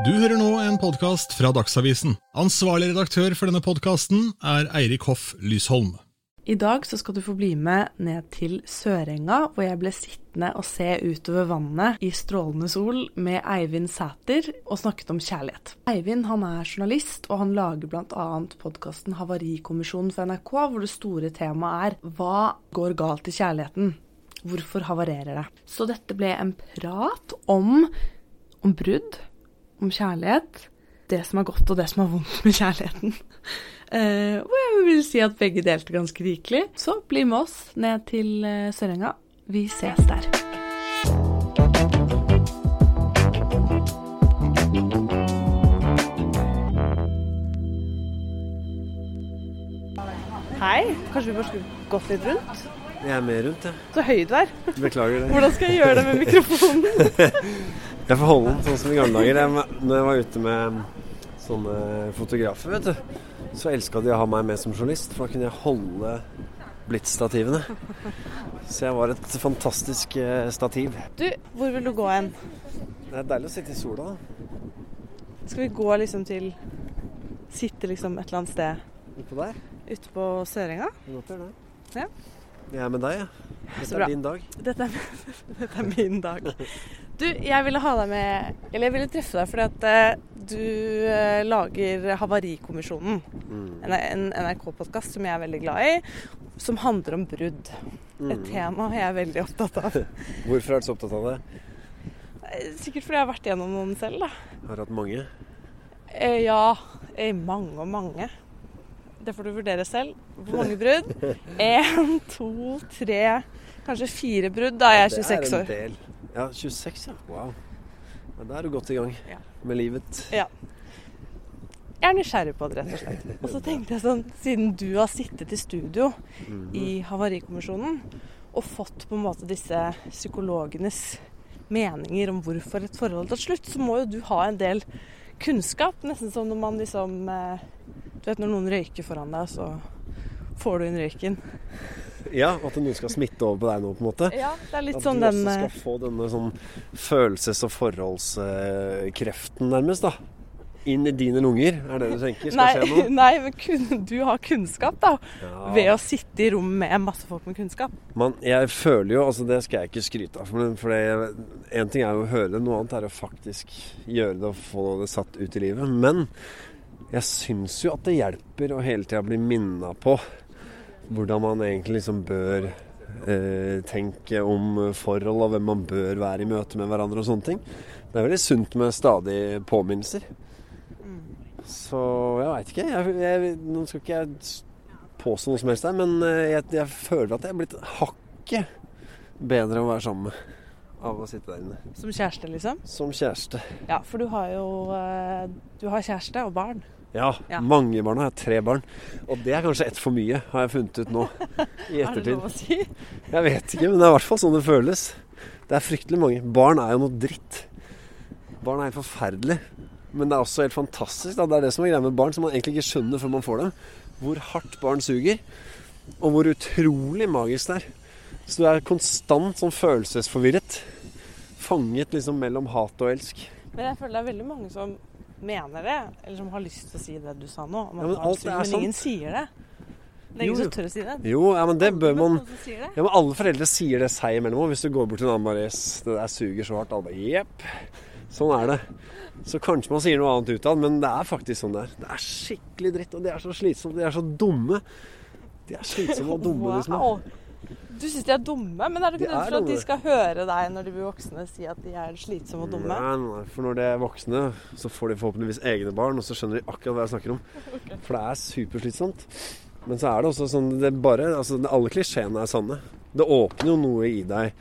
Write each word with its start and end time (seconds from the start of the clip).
Du 0.00 0.08
hører 0.08 0.38
nå 0.40 0.54
en 0.56 0.78
podkast 0.80 1.34
fra 1.36 1.50
Dagsavisen. 1.52 2.14
Ansvarlig 2.32 2.94
redaktør 2.94 3.34
for 3.36 3.50
denne 3.50 3.60
podkasten 3.60 4.30
er 4.40 4.64
Eirik 4.72 5.04
Hoff 5.04 5.34
Lysholm. 5.44 5.90
I 6.48 6.54
dag 6.56 6.86
så 6.88 6.96
skal 6.96 7.18
du 7.18 7.20
få 7.20 7.34
bli 7.36 7.50
med 7.60 7.90
ned 8.00 8.24
til 8.32 8.54
Sørenga, 8.64 9.50
hvor 9.52 9.66
jeg 9.66 9.76
ble 9.82 9.90
sittende 9.92 10.48
og 10.56 10.64
se 10.64 10.94
utover 11.04 11.44
vannet 11.50 12.00
i 12.00 12.08
strålende 12.08 12.70
sol 12.72 13.02
med 13.20 13.44
Eivind 13.44 13.90
Sæter 13.92 14.48
og 14.64 14.80
snakket 14.80 15.12
om 15.12 15.20
kjærlighet. 15.20 15.74
Eivind 15.92 16.24
han 16.30 16.46
er 16.48 16.70
journalist, 16.70 17.28
og 17.28 17.42
han 17.42 17.52
lager 17.58 17.92
bl.a. 17.92 18.28
podkasten 18.64 19.18
Havarikommisjonen 19.20 20.08
for 20.16 20.30
NRK, 20.30 20.54
hvor 20.56 20.86
det 20.86 20.88
store 20.94 21.30
temaet 21.36 21.90
er 21.90 22.14
hva 22.16 22.54
går 22.72 22.96
galt 22.96 23.28
i 23.28 23.36
kjærligheten? 23.36 23.92
Hvorfor 24.40 24.88
havarerer 24.88 25.36
det? 25.42 25.44
Så 25.68 25.84
dette 25.90 26.16
ble 26.16 26.32
en 26.32 26.54
prat 26.72 27.36
om, 27.52 27.84
om 28.64 28.74
brudd, 28.80 29.20
om 29.82 29.90
kjærlighet, 29.92 30.68
det 31.10 31.20
som 31.26 31.42
er 31.42 31.48
godt 31.48 31.70
og 31.70 31.78
det 31.78 31.88
som 31.90 32.04
er 32.04 32.10
vondt 32.14 32.40
med 32.46 32.58
kjærligheten. 32.60 33.14
Uh, 33.92 34.40
og 34.40 34.54
jeg 34.56 34.84
vil 34.86 35.00
si 35.04 35.18
at 35.20 35.34
begge 35.36 35.60
delte 35.60 35.92
ganske 35.92 36.24
rikelig. 36.24 36.62
Så 36.80 36.94
bli 37.12 37.26
med 37.28 37.42
oss 37.42 37.74
ned 37.76 38.06
til 38.08 38.40
uh, 38.40 38.72
Sørenga. 38.72 39.10
Vi 39.52 39.66
ses 39.68 40.00
der. 40.08 40.24
Hei. 50.62 50.94
Kanskje 51.12 51.28
vi 51.28 51.36
bare 51.36 51.48
skulle 51.50 51.84
gått 51.92 52.08
litt 52.14 52.26
rundt? 52.32 52.66
Jeg 53.02 53.16
er 53.18 53.22
med 53.28 53.44
rundt, 53.44 53.64
jeg. 53.68 53.74
Så 53.92 54.08
høy 54.08 54.24
du 54.24 54.34
er. 54.40 54.56
Beklager 54.78 55.20
det. 55.20 55.30
Hvordan 55.36 55.56
skal 55.58 55.68
jeg 55.68 55.82
gjøre 55.82 55.94
det 56.00 56.04
med 56.08 56.20
mikrofonen? 56.24 56.84
jeg 58.12 58.18
får 58.20 58.28
holde 58.28 58.50
den 58.52 58.64
sånn 58.66 58.80
som 58.82 58.92
i 58.92 58.96
gamle 58.98 59.20
dager. 59.22 59.38
Jeg, 59.40 59.82
når 59.88 59.96
jeg 59.96 60.06
var 60.08 60.22
ute 60.26 60.40
med 60.44 60.80
sånne 61.42 61.76
fotografer, 62.16 62.74
vet 62.76 62.88
du, 62.90 63.20
så 63.56 63.70
elska 63.72 64.02
de 64.04 64.12
å 64.12 64.18
ha 64.20 64.26
meg 64.28 64.44
med 64.50 64.60
som 64.60 64.74
journalist. 64.74 65.14
For 65.16 65.24
da 65.24 65.32
kunne 65.32 65.46
jeg 65.48 65.60
holde 65.62 66.12
blitzstativene. 66.90 67.62
Så 68.68 68.84
jeg 68.86 68.96
var 68.98 69.14
et 69.14 69.36
fantastisk 69.42 70.16
eh, 70.20 70.50
stativ. 70.52 70.98
Du, 71.16 71.24
hvor 71.56 71.72
vil 71.72 71.88
du 71.88 71.92
gå 71.96 72.08
hen? 72.10 72.28
Det 73.08 73.22
er 73.22 73.28
deilig 73.32 73.48
å 73.48 73.54
sitte 73.56 73.72
i 73.72 73.78
sola. 73.80 74.12
da. 74.12 74.52
Skal 75.46 75.64
vi 75.64 75.72
gå 75.74 75.96
liksom 76.04 76.28
til 76.28 76.52
Sitte 77.52 77.88
liksom 77.90 78.14
et 78.16 78.30
eller 78.30 78.38
annet 78.38 78.52
sted 78.54 79.18
Utpå 79.20 79.34
der. 79.36 79.56
ute 79.90 80.12
på 80.14 80.28
Sørenga? 80.48 80.86
Godt 81.04 81.32
gjøre 81.34 81.48
det. 81.48 82.00
Ja. 82.00 82.06
Jeg 82.72 82.80
er 82.80 82.92
med 82.94 83.02
deg, 83.04 83.18
jeg. 83.18 83.26
Dette 83.82 83.98
er 83.98 84.06
din 84.08 84.22
dag. 84.24 84.46
Dette 84.68 84.86
er, 84.86 84.94
dette 85.58 85.82
er 85.82 85.90
min 85.90 86.22
dag. 86.24 86.46
Du, 87.20 87.26
jeg 87.28 87.64
ville 87.66 87.78
ha 87.82 87.90
deg 88.00 88.08
med 88.10 88.68
Eller 88.72 88.86
jeg 88.88 88.94
ville 88.96 89.08
treffe 89.12 89.36
deg 89.38 89.50
fordi 89.50 89.64
at 89.68 89.84
eh, 89.86 90.28
du 90.42 90.56
eh, 91.06 91.42
lager 91.46 92.06
Havarikommisjonen. 92.18 93.20
Mm. 93.46 93.66
En, 93.86 93.92
en 93.94 94.24
NRK-podkast 94.48 95.14
som 95.14 95.26
jeg 95.28 95.30
er 95.36 95.42
veldig 95.44 95.60
glad 95.62 95.86
i. 95.86 95.92
Som 96.60 96.80
handler 96.82 97.18
om 97.20 97.26
brudd. 97.30 97.70
Et 97.72 97.98
Mm. 98.22 98.42
tema 98.46 98.84
jeg 98.94 99.02
er 99.02 99.14
veldig 99.16 99.40
opptatt 99.42 99.78
av. 99.82 99.94
Hvorfor 100.46 100.74
er 100.76 100.82
du 100.82 100.86
så 100.86 100.92
opptatt 100.94 101.14
av 101.18 101.24
det? 101.26 101.36
Eh, 102.52 102.68
Sikkert 102.78 103.06
fordi 103.06 103.16
jeg 103.18 103.22
har 103.24 103.30
vært 103.32 103.48
gjennom 103.50 103.72
noen 103.74 103.94
selv, 103.98 104.22
da. 104.22 104.28
Har 104.68 104.78
du 104.78 104.82
hatt 104.84 104.92
mange? 104.94 105.24
Eh, 106.12 106.36
ja. 106.44 106.60
Eh, 107.16 107.32
mange 107.34 107.74
og 107.82 107.88
mange. 107.90 108.28
Det 109.22 109.34
får 109.34 109.46
du 109.48 109.52
vurdere 109.60 109.86
selv. 109.86 110.14
Hvor 110.38 110.60
mange 110.62 110.78
brudd? 110.78 111.10
Én, 111.62 112.16
to, 112.34 112.50
tre, 112.94 113.20
kanskje 113.86 114.10
fire 114.10 114.50
brudd. 114.54 114.78
Da 114.82 114.90
jeg 114.96 115.08
er 115.08 115.16
26 115.18 115.54
år. 115.58 115.66
Det 115.70 115.78
er 115.78 115.84
en 115.90 115.96
del. 115.98 116.11
Ja, 116.34 116.48
26, 116.52 117.06
ja. 117.08 117.14
Wow. 117.28 117.52
Ja, 118.38 118.44
da 118.48 118.58
er 118.58 118.62
du 118.62 118.70
godt 118.70 118.90
i 118.90 118.94
gang 118.96 119.14
Ja. 119.28 119.38
med 119.64 119.76
livet. 119.76 120.26
Ja. 120.32 120.46
Jeg 122.02 122.10
er 122.10 122.14
nysgjerrig 122.18 122.54
på 122.58 122.68
det, 122.72 122.78
rett 122.82 122.92
og 122.96 122.98
slett. 122.98 123.26
Og 123.44 123.50
så 123.52 123.60
tenkte 123.62 123.94
jeg 123.94 124.02
sånn, 124.02 124.24
siden 124.42 124.72
du 124.76 124.88
har 124.98 125.06
sittet 125.06 125.52
i 125.52 125.56
studio 125.60 126.12
Mhm. 126.48 126.74
i 126.74 127.00
Havarikommisjonen 127.06 128.00
og 128.54 128.64
fått 128.64 129.06
på 129.08 129.14
en 129.14 129.22
måte 129.22 129.46
disse 129.46 129.94
psykologenes 130.10 131.18
meninger 131.70 132.28
om 132.30 132.42
hvorfor 132.42 132.82
et 132.84 132.96
forhold 132.96 133.28
tar 133.28 133.36
slutt, 133.36 133.64
så 133.64 133.78
må 133.78 134.00
jo 134.00 134.06
du 134.06 134.20
ha 134.20 134.42
en 134.48 134.56
del 134.58 134.82
kunnskap. 135.38 135.94
Nesten 136.02 136.32
som 136.32 136.48
når 136.48 136.58
man 136.58 136.78
liksom 136.78 137.28
eh, 137.28 137.58
Du 138.22 138.30
vet 138.30 138.38
når 138.38 138.48
noen 138.48 138.68
røyker 138.70 139.02
foran 139.02 139.30
deg, 139.32 139.48
så 139.48 139.80
får 140.58 140.78
du 140.78 140.84
inn 140.84 140.96
røyken. 140.96 141.36
Ja, 142.32 142.54
at 142.56 142.76
noen 142.80 142.96
skal 142.96 143.12
smitte 143.12 143.46
over 143.46 143.60
på 143.62 143.70
deg 143.70 143.82
nå, 143.84 143.94
på 143.96 144.04
en 144.04 144.08
måte. 144.10 144.28
Ja, 144.36 144.52
det 144.70 144.78
er 144.78 144.86
litt 144.88 145.00
At 145.00 145.06
sånn 145.06 145.20
du 145.20 145.26
den 145.26 145.40
også 145.42 145.54
eh, 145.54 145.64
skal 145.64 145.82
få 145.84 145.96
denne 146.02 146.28
sånn 146.32 146.52
følelses- 147.08 147.64
og 147.66 147.74
forholdskreften, 147.78 149.72
nærmest, 149.72 150.06
da. 150.08 150.14
Inn 150.90 151.06
i 151.06 151.12
dine 151.14 151.38
lunger, 151.44 151.76
er 151.78 152.02
det 152.02 152.08
du 152.10 152.16
tenker 152.18 152.50
skal 152.50 152.58
Nei, 152.58 152.70
skje 152.74 152.88
nå? 152.90 153.04
nei, 153.20 153.30
men 153.44 153.54
kun, 153.54 153.84
du 154.08 154.16
har 154.26 154.40
kunnskap, 154.42 154.96
da. 155.04 155.12
Ja. 155.44 155.52
Ved 155.76 155.92
å 155.92 155.98
sitte 156.02 156.42
i 156.42 156.48
rom 156.56 156.72
med 156.80 156.96
masse 157.04 157.28
folk 157.28 157.46
med 157.46 157.54
kunnskap. 157.60 157.94
Man, 158.18 158.34
jeg 158.42 158.72
føler 158.74 159.18
jo, 159.18 159.28
altså 159.28 159.46
det 159.46 159.60
skal 159.68 159.84
jeg 159.84 159.92
ikke 159.92 160.04
skryte 160.08 160.42
av, 160.42 160.50
for 160.80 160.90
det, 160.90 161.46
en 161.70 161.92
ting 161.92 162.02
er 162.02 162.18
jo 162.18 162.26
å 162.26 162.32
høre 162.32 162.50
det, 162.56 162.64
noe 162.64 162.80
annet 162.80 162.98
er 162.98 163.06
å 163.06 163.14
faktisk 163.14 163.70
gjøre 164.10 164.40
det 164.40 164.50
og 164.50 164.66
få 164.72 164.90
det 165.04 165.10
satt 165.12 165.38
ut 165.38 165.60
i 165.60 165.66
livet. 165.68 165.96
Men 166.02 166.26
jeg 167.12 167.28
syns 167.28 167.74
jo 167.84 167.92
at 167.92 168.06
det 168.08 168.16
hjelper 168.16 168.72
å 168.72 168.82
hele 168.82 169.04
tida 169.04 169.22
bli 169.26 169.36
minna 169.38 169.92
på 169.94 170.16
hvordan 171.12 171.42
man 171.44 171.64
egentlig 171.66 172.00
liksom 172.00 172.22
bør 172.28 172.68
eh, 172.68 173.78
tenke 173.88 174.42
om 174.44 174.92
forhold, 174.96 175.46
og 175.46 175.54
hvem 175.54 175.68
man 175.72 175.86
bør 175.88 176.20
være 176.22 176.44
i 176.44 176.50
møte 176.50 176.80
med 176.80 176.90
hverandre 176.90 177.22
og 177.22 177.28
sånne 177.28 177.48
ting. 177.50 177.60
Det 178.12 178.20
er 178.20 178.26
veldig 178.28 178.40
sunt 178.40 178.76
med 178.80 178.94
stadig 178.96 179.40
påminnelser. 179.68 180.26
Så 181.68 182.02
jeg 182.42 182.50
veit 182.50 182.72
ikke. 182.72 182.86
Jeg, 182.90 183.16
jeg, 183.22 183.52
nå 183.62 183.84
skal 183.86 184.02
ikke 184.02 184.16
jeg 184.16 184.32
påstå 185.22 185.52
noe 185.52 185.62
som 185.62 185.70
helst 185.70 185.86
der, 185.86 185.98
men 186.00 186.16
eh, 186.26 186.48
jeg, 186.56 186.66
jeg 186.74 186.88
føler 186.90 187.36
at 187.36 187.46
jeg 187.46 187.54
er 187.54 187.60
blitt 187.60 187.78
hakket 188.00 188.78
bedre 189.42 189.82
å 189.82 189.88
være 189.92 190.04
sammen 190.04 190.28
med 190.30 190.42
av 191.02 191.18
å 191.18 191.26
sitte 191.26 191.50
der 191.50 191.62
inne. 191.64 191.94
Som 191.98 192.12
kjæreste, 192.14 192.48
liksom. 192.50 192.82
Som 192.86 193.14
kjæreste. 193.16 193.58
Ja, 193.88 193.98
for 194.06 194.22
du 194.22 194.28
har 194.30 194.52
jo 194.52 194.66
eh, 194.94 195.48
Du 195.80 195.88
har 195.90 196.04
kjæreste 196.04 196.44
og 196.46 196.52
barn. 196.54 196.82
Ja, 197.14 197.34
Ja. 197.50 197.60
mange 197.60 198.02
barn. 198.02 198.16
Jeg 198.22 198.24
har 198.24 198.36
tre 198.36 198.60
barn. 198.64 198.82
Og 199.28 199.38
det 199.44 199.52
er 199.52 199.62
kanskje 199.62 199.86
ett 199.86 199.98
for 200.00 200.10
mye, 200.16 200.42
har 200.52 200.62
jeg 200.66 200.70
funnet 200.70 200.98
ut 201.02 201.10
nå. 201.12 201.28
I 201.90 202.00
Er 202.00 202.14
det 202.14 202.26
lov 202.26 202.46
ettertid. 202.46 202.46
å 202.46 202.50
si? 202.50 202.78
Jeg 203.32 203.42
vet 203.44 203.74
ikke, 203.74 203.88
men 203.90 203.98
det 203.98 204.06
er 204.06 204.12
i 204.12 204.16
hvert 204.16 204.28
fall 204.30 204.38
sånn 204.38 204.54
det 204.56 204.64
føles. 204.64 205.02
Det 205.68 205.76
er 205.76 205.84
fryktelig 205.84 206.18
mange. 206.18 206.40
Barn 206.52 206.78
er 206.78 206.92
jo 206.92 206.98
noe 207.04 207.18
dritt. 207.20 207.66
Barn 208.64 208.80
er 208.80 208.90
helt 208.90 208.98
forferdelig. 209.04 209.58
Men 210.14 210.28
det 210.28 210.36
er 210.36 210.42
også 210.44 210.62
helt 210.66 210.76
fantastisk. 210.76 211.36
Da. 211.36 211.46
Det 211.46 211.56
er 211.56 211.60
det 211.66 211.72
som 211.72 211.84
er 211.84 211.88
greia 211.92 212.02
med 212.02 212.16
barn, 212.16 212.32
som 212.32 212.42
man 212.44 212.52
egentlig 212.52 212.76
ikke 212.76 212.88
skjønner 212.90 213.20
før 213.20 213.30
man 213.32 213.42
får 213.44 213.58
dem. 213.62 213.72
Hvor 214.22 214.36
hardt 214.52 214.80
barn 214.80 215.00
suger. 215.00 215.38
Og 216.20 216.32
hvor 216.32 216.44
utrolig 216.52 217.28
magisk 217.28 217.66
det 217.72 217.76
er. 217.76 217.86
Så 218.46 218.56
du 218.58 218.66
er 218.68 218.80
konstant 218.80 219.56
sånn 219.60 219.72
følelsesforvirret. 219.72 220.80
Fanget 221.62 222.10
liksom 222.12 222.38
mellom 222.42 222.66
hat 222.72 223.00
og 223.00 223.12
elsk. 223.12 223.36
Men 223.74 223.86
jeg 223.92 223.98
føler 224.00 224.12
det 224.12 224.20
er 224.22 224.32
veldig 224.32 224.46
mange 224.48 224.70
som 224.72 224.96
mener 225.42 225.84
det, 225.86 225.98
eller 226.22 226.36
som 226.38 226.48
har 226.54 226.62
lyst 226.64 226.90
til 226.92 227.00
å 227.00 227.02
si 227.02 227.18
det 227.22 227.34
du 227.40 227.46
sa 227.50 227.66
nå. 227.66 227.84
Om 227.90 228.00
Ja, 228.02 228.08
men 228.08 228.16
alt 228.28 228.46
er 228.46 228.58
men 228.62 228.74
ingen 228.80 228.96
sier 228.96 229.36
det. 229.38 229.44
Det 230.32 230.40
er 230.40 230.48
Jo, 230.48 230.52
ingen 230.54 230.62
som 230.62 230.72
tør 230.72 230.86
å 230.88 230.92
si 230.94 231.02
det. 231.04 231.16
Jo, 231.28 231.42
ja, 231.58 231.64
men 231.68 231.80
det 231.82 231.90
bør 232.00 232.14
man. 232.16 232.38
Ja, 232.70 232.88
men 232.96 233.10
alle 233.12 233.34
foreldre 233.36 233.68
sier 233.68 234.00
det 234.00 234.08
seg 234.14 234.38
imellom 234.38 234.62
òg. 234.64 234.72
Hvis 234.72 234.86
du 234.86 234.88
går 234.94 235.10
bort 235.10 235.20
til 235.20 235.28
en 235.28 235.34
annen 235.34 235.48
bare 235.50 235.66
Det 235.68 236.16
der 236.16 236.32
suger 236.32 236.64
så 236.64 236.78
hardt. 236.80 236.94
Alle 236.96 237.08
bare 237.10 237.26
jepp. 237.26 237.66
Sånn 238.32 238.54
er 238.56 238.70
det. 238.72 238.78
Så 239.44 239.58
kanskje 239.60 239.92
man 239.92 240.00
sier 240.04 240.20
noe 240.20 240.30
annet 240.38 240.54
utad, 240.56 240.78
men 240.80 241.00
det 241.02 241.10
er 241.10 241.28
faktisk 241.28 241.60
sånn 241.64 241.74
det 241.76 241.82
er. 241.84 241.92
Det 242.00 242.08
er 242.14 242.24
skikkelig 242.24 242.92
dritt, 242.96 243.14
og 243.18 243.26
de 243.26 243.32
er 243.34 243.42
så 243.44 243.54
slitsomme. 243.58 243.98
De 243.98 244.06
er 244.08 244.14
så 244.14 244.22
dumme. 244.24 244.80
De 245.68 245.76
er 245.76 245.84
slitsomme 245.88 246.36
og 246.36 246.44
dumme, 246.46 246.76
de 246.78 246.86
små. 246.88 247.12
Du 247.68 248.06
syns 248.08 248.24
de 248.26 248.32
er 248.34 248.40
dumme, 248.42 248.88
men 248.90 249.04
er 249.04 249.14
det 249.14 249.20
De 249.20 249.26
ikke 249.28 249.38
er 249.38 249.50
for 249.50 249.56
at 249.60 249.68
de 249.68 249.76
skal 249.78 250.00
høre 250.02 250.46
deg 250.48 250.70
når 250.74 250.86
de 250.86 250.94
blir 250.94 251.06
voksne 251.06 251.44
si 251.46 251.66
at 251.70 251.78
de 251.84 251.92
er 251.94 252.16
slitsomme 252.18 252.66
og 252.66 252.72
dumme? 252.74 252.90
Nei, 252.90 253.12
nei, 253.22 253.42
for 253.54 253.66
når 253.68 253.78
de 253.78 253.84
er 253.86 254.00
voksne, 254.02 254.40
så 254.80 254.90
får 254.90 255.12
de 255.12 255.18
forhåpentligvis 255.20 255.62
egne 255.70 255.92
barn, 255.94 256.18
og 256.18 256.26
så 256.26 256.34
skjønner 256.38 256.58
de 256.58 256.66
akkurat 256.66 256.96
hva 256.96 257.04
jeg 257.06 257.12
snakker 257.14 257.34
om. 257.36 257.42
For 258.02 258.16
det 258.16 258.22
er 258.22 258.40
superslitsomt. 258.42 259.26
Men 259.86 259.98
så 259.98 260.10
er 260.12 260.22
det 260.22 260.30
også 260.32 260.48
sånn 260.50 260.68
det 260.82 260.92
bare, 261.02 261.32
altså, 261.38 261.58
Alle 261.70 261.90
klisjeene 261.92 262.42
er 262.42 262.50
sanne. 262.50 262.78
Det 263.12 263.26
åpner 263.26 263.72
jo 263.72 263.78
noe 263.80 264.08
i 264.08 264.22
deg 264.26 264.52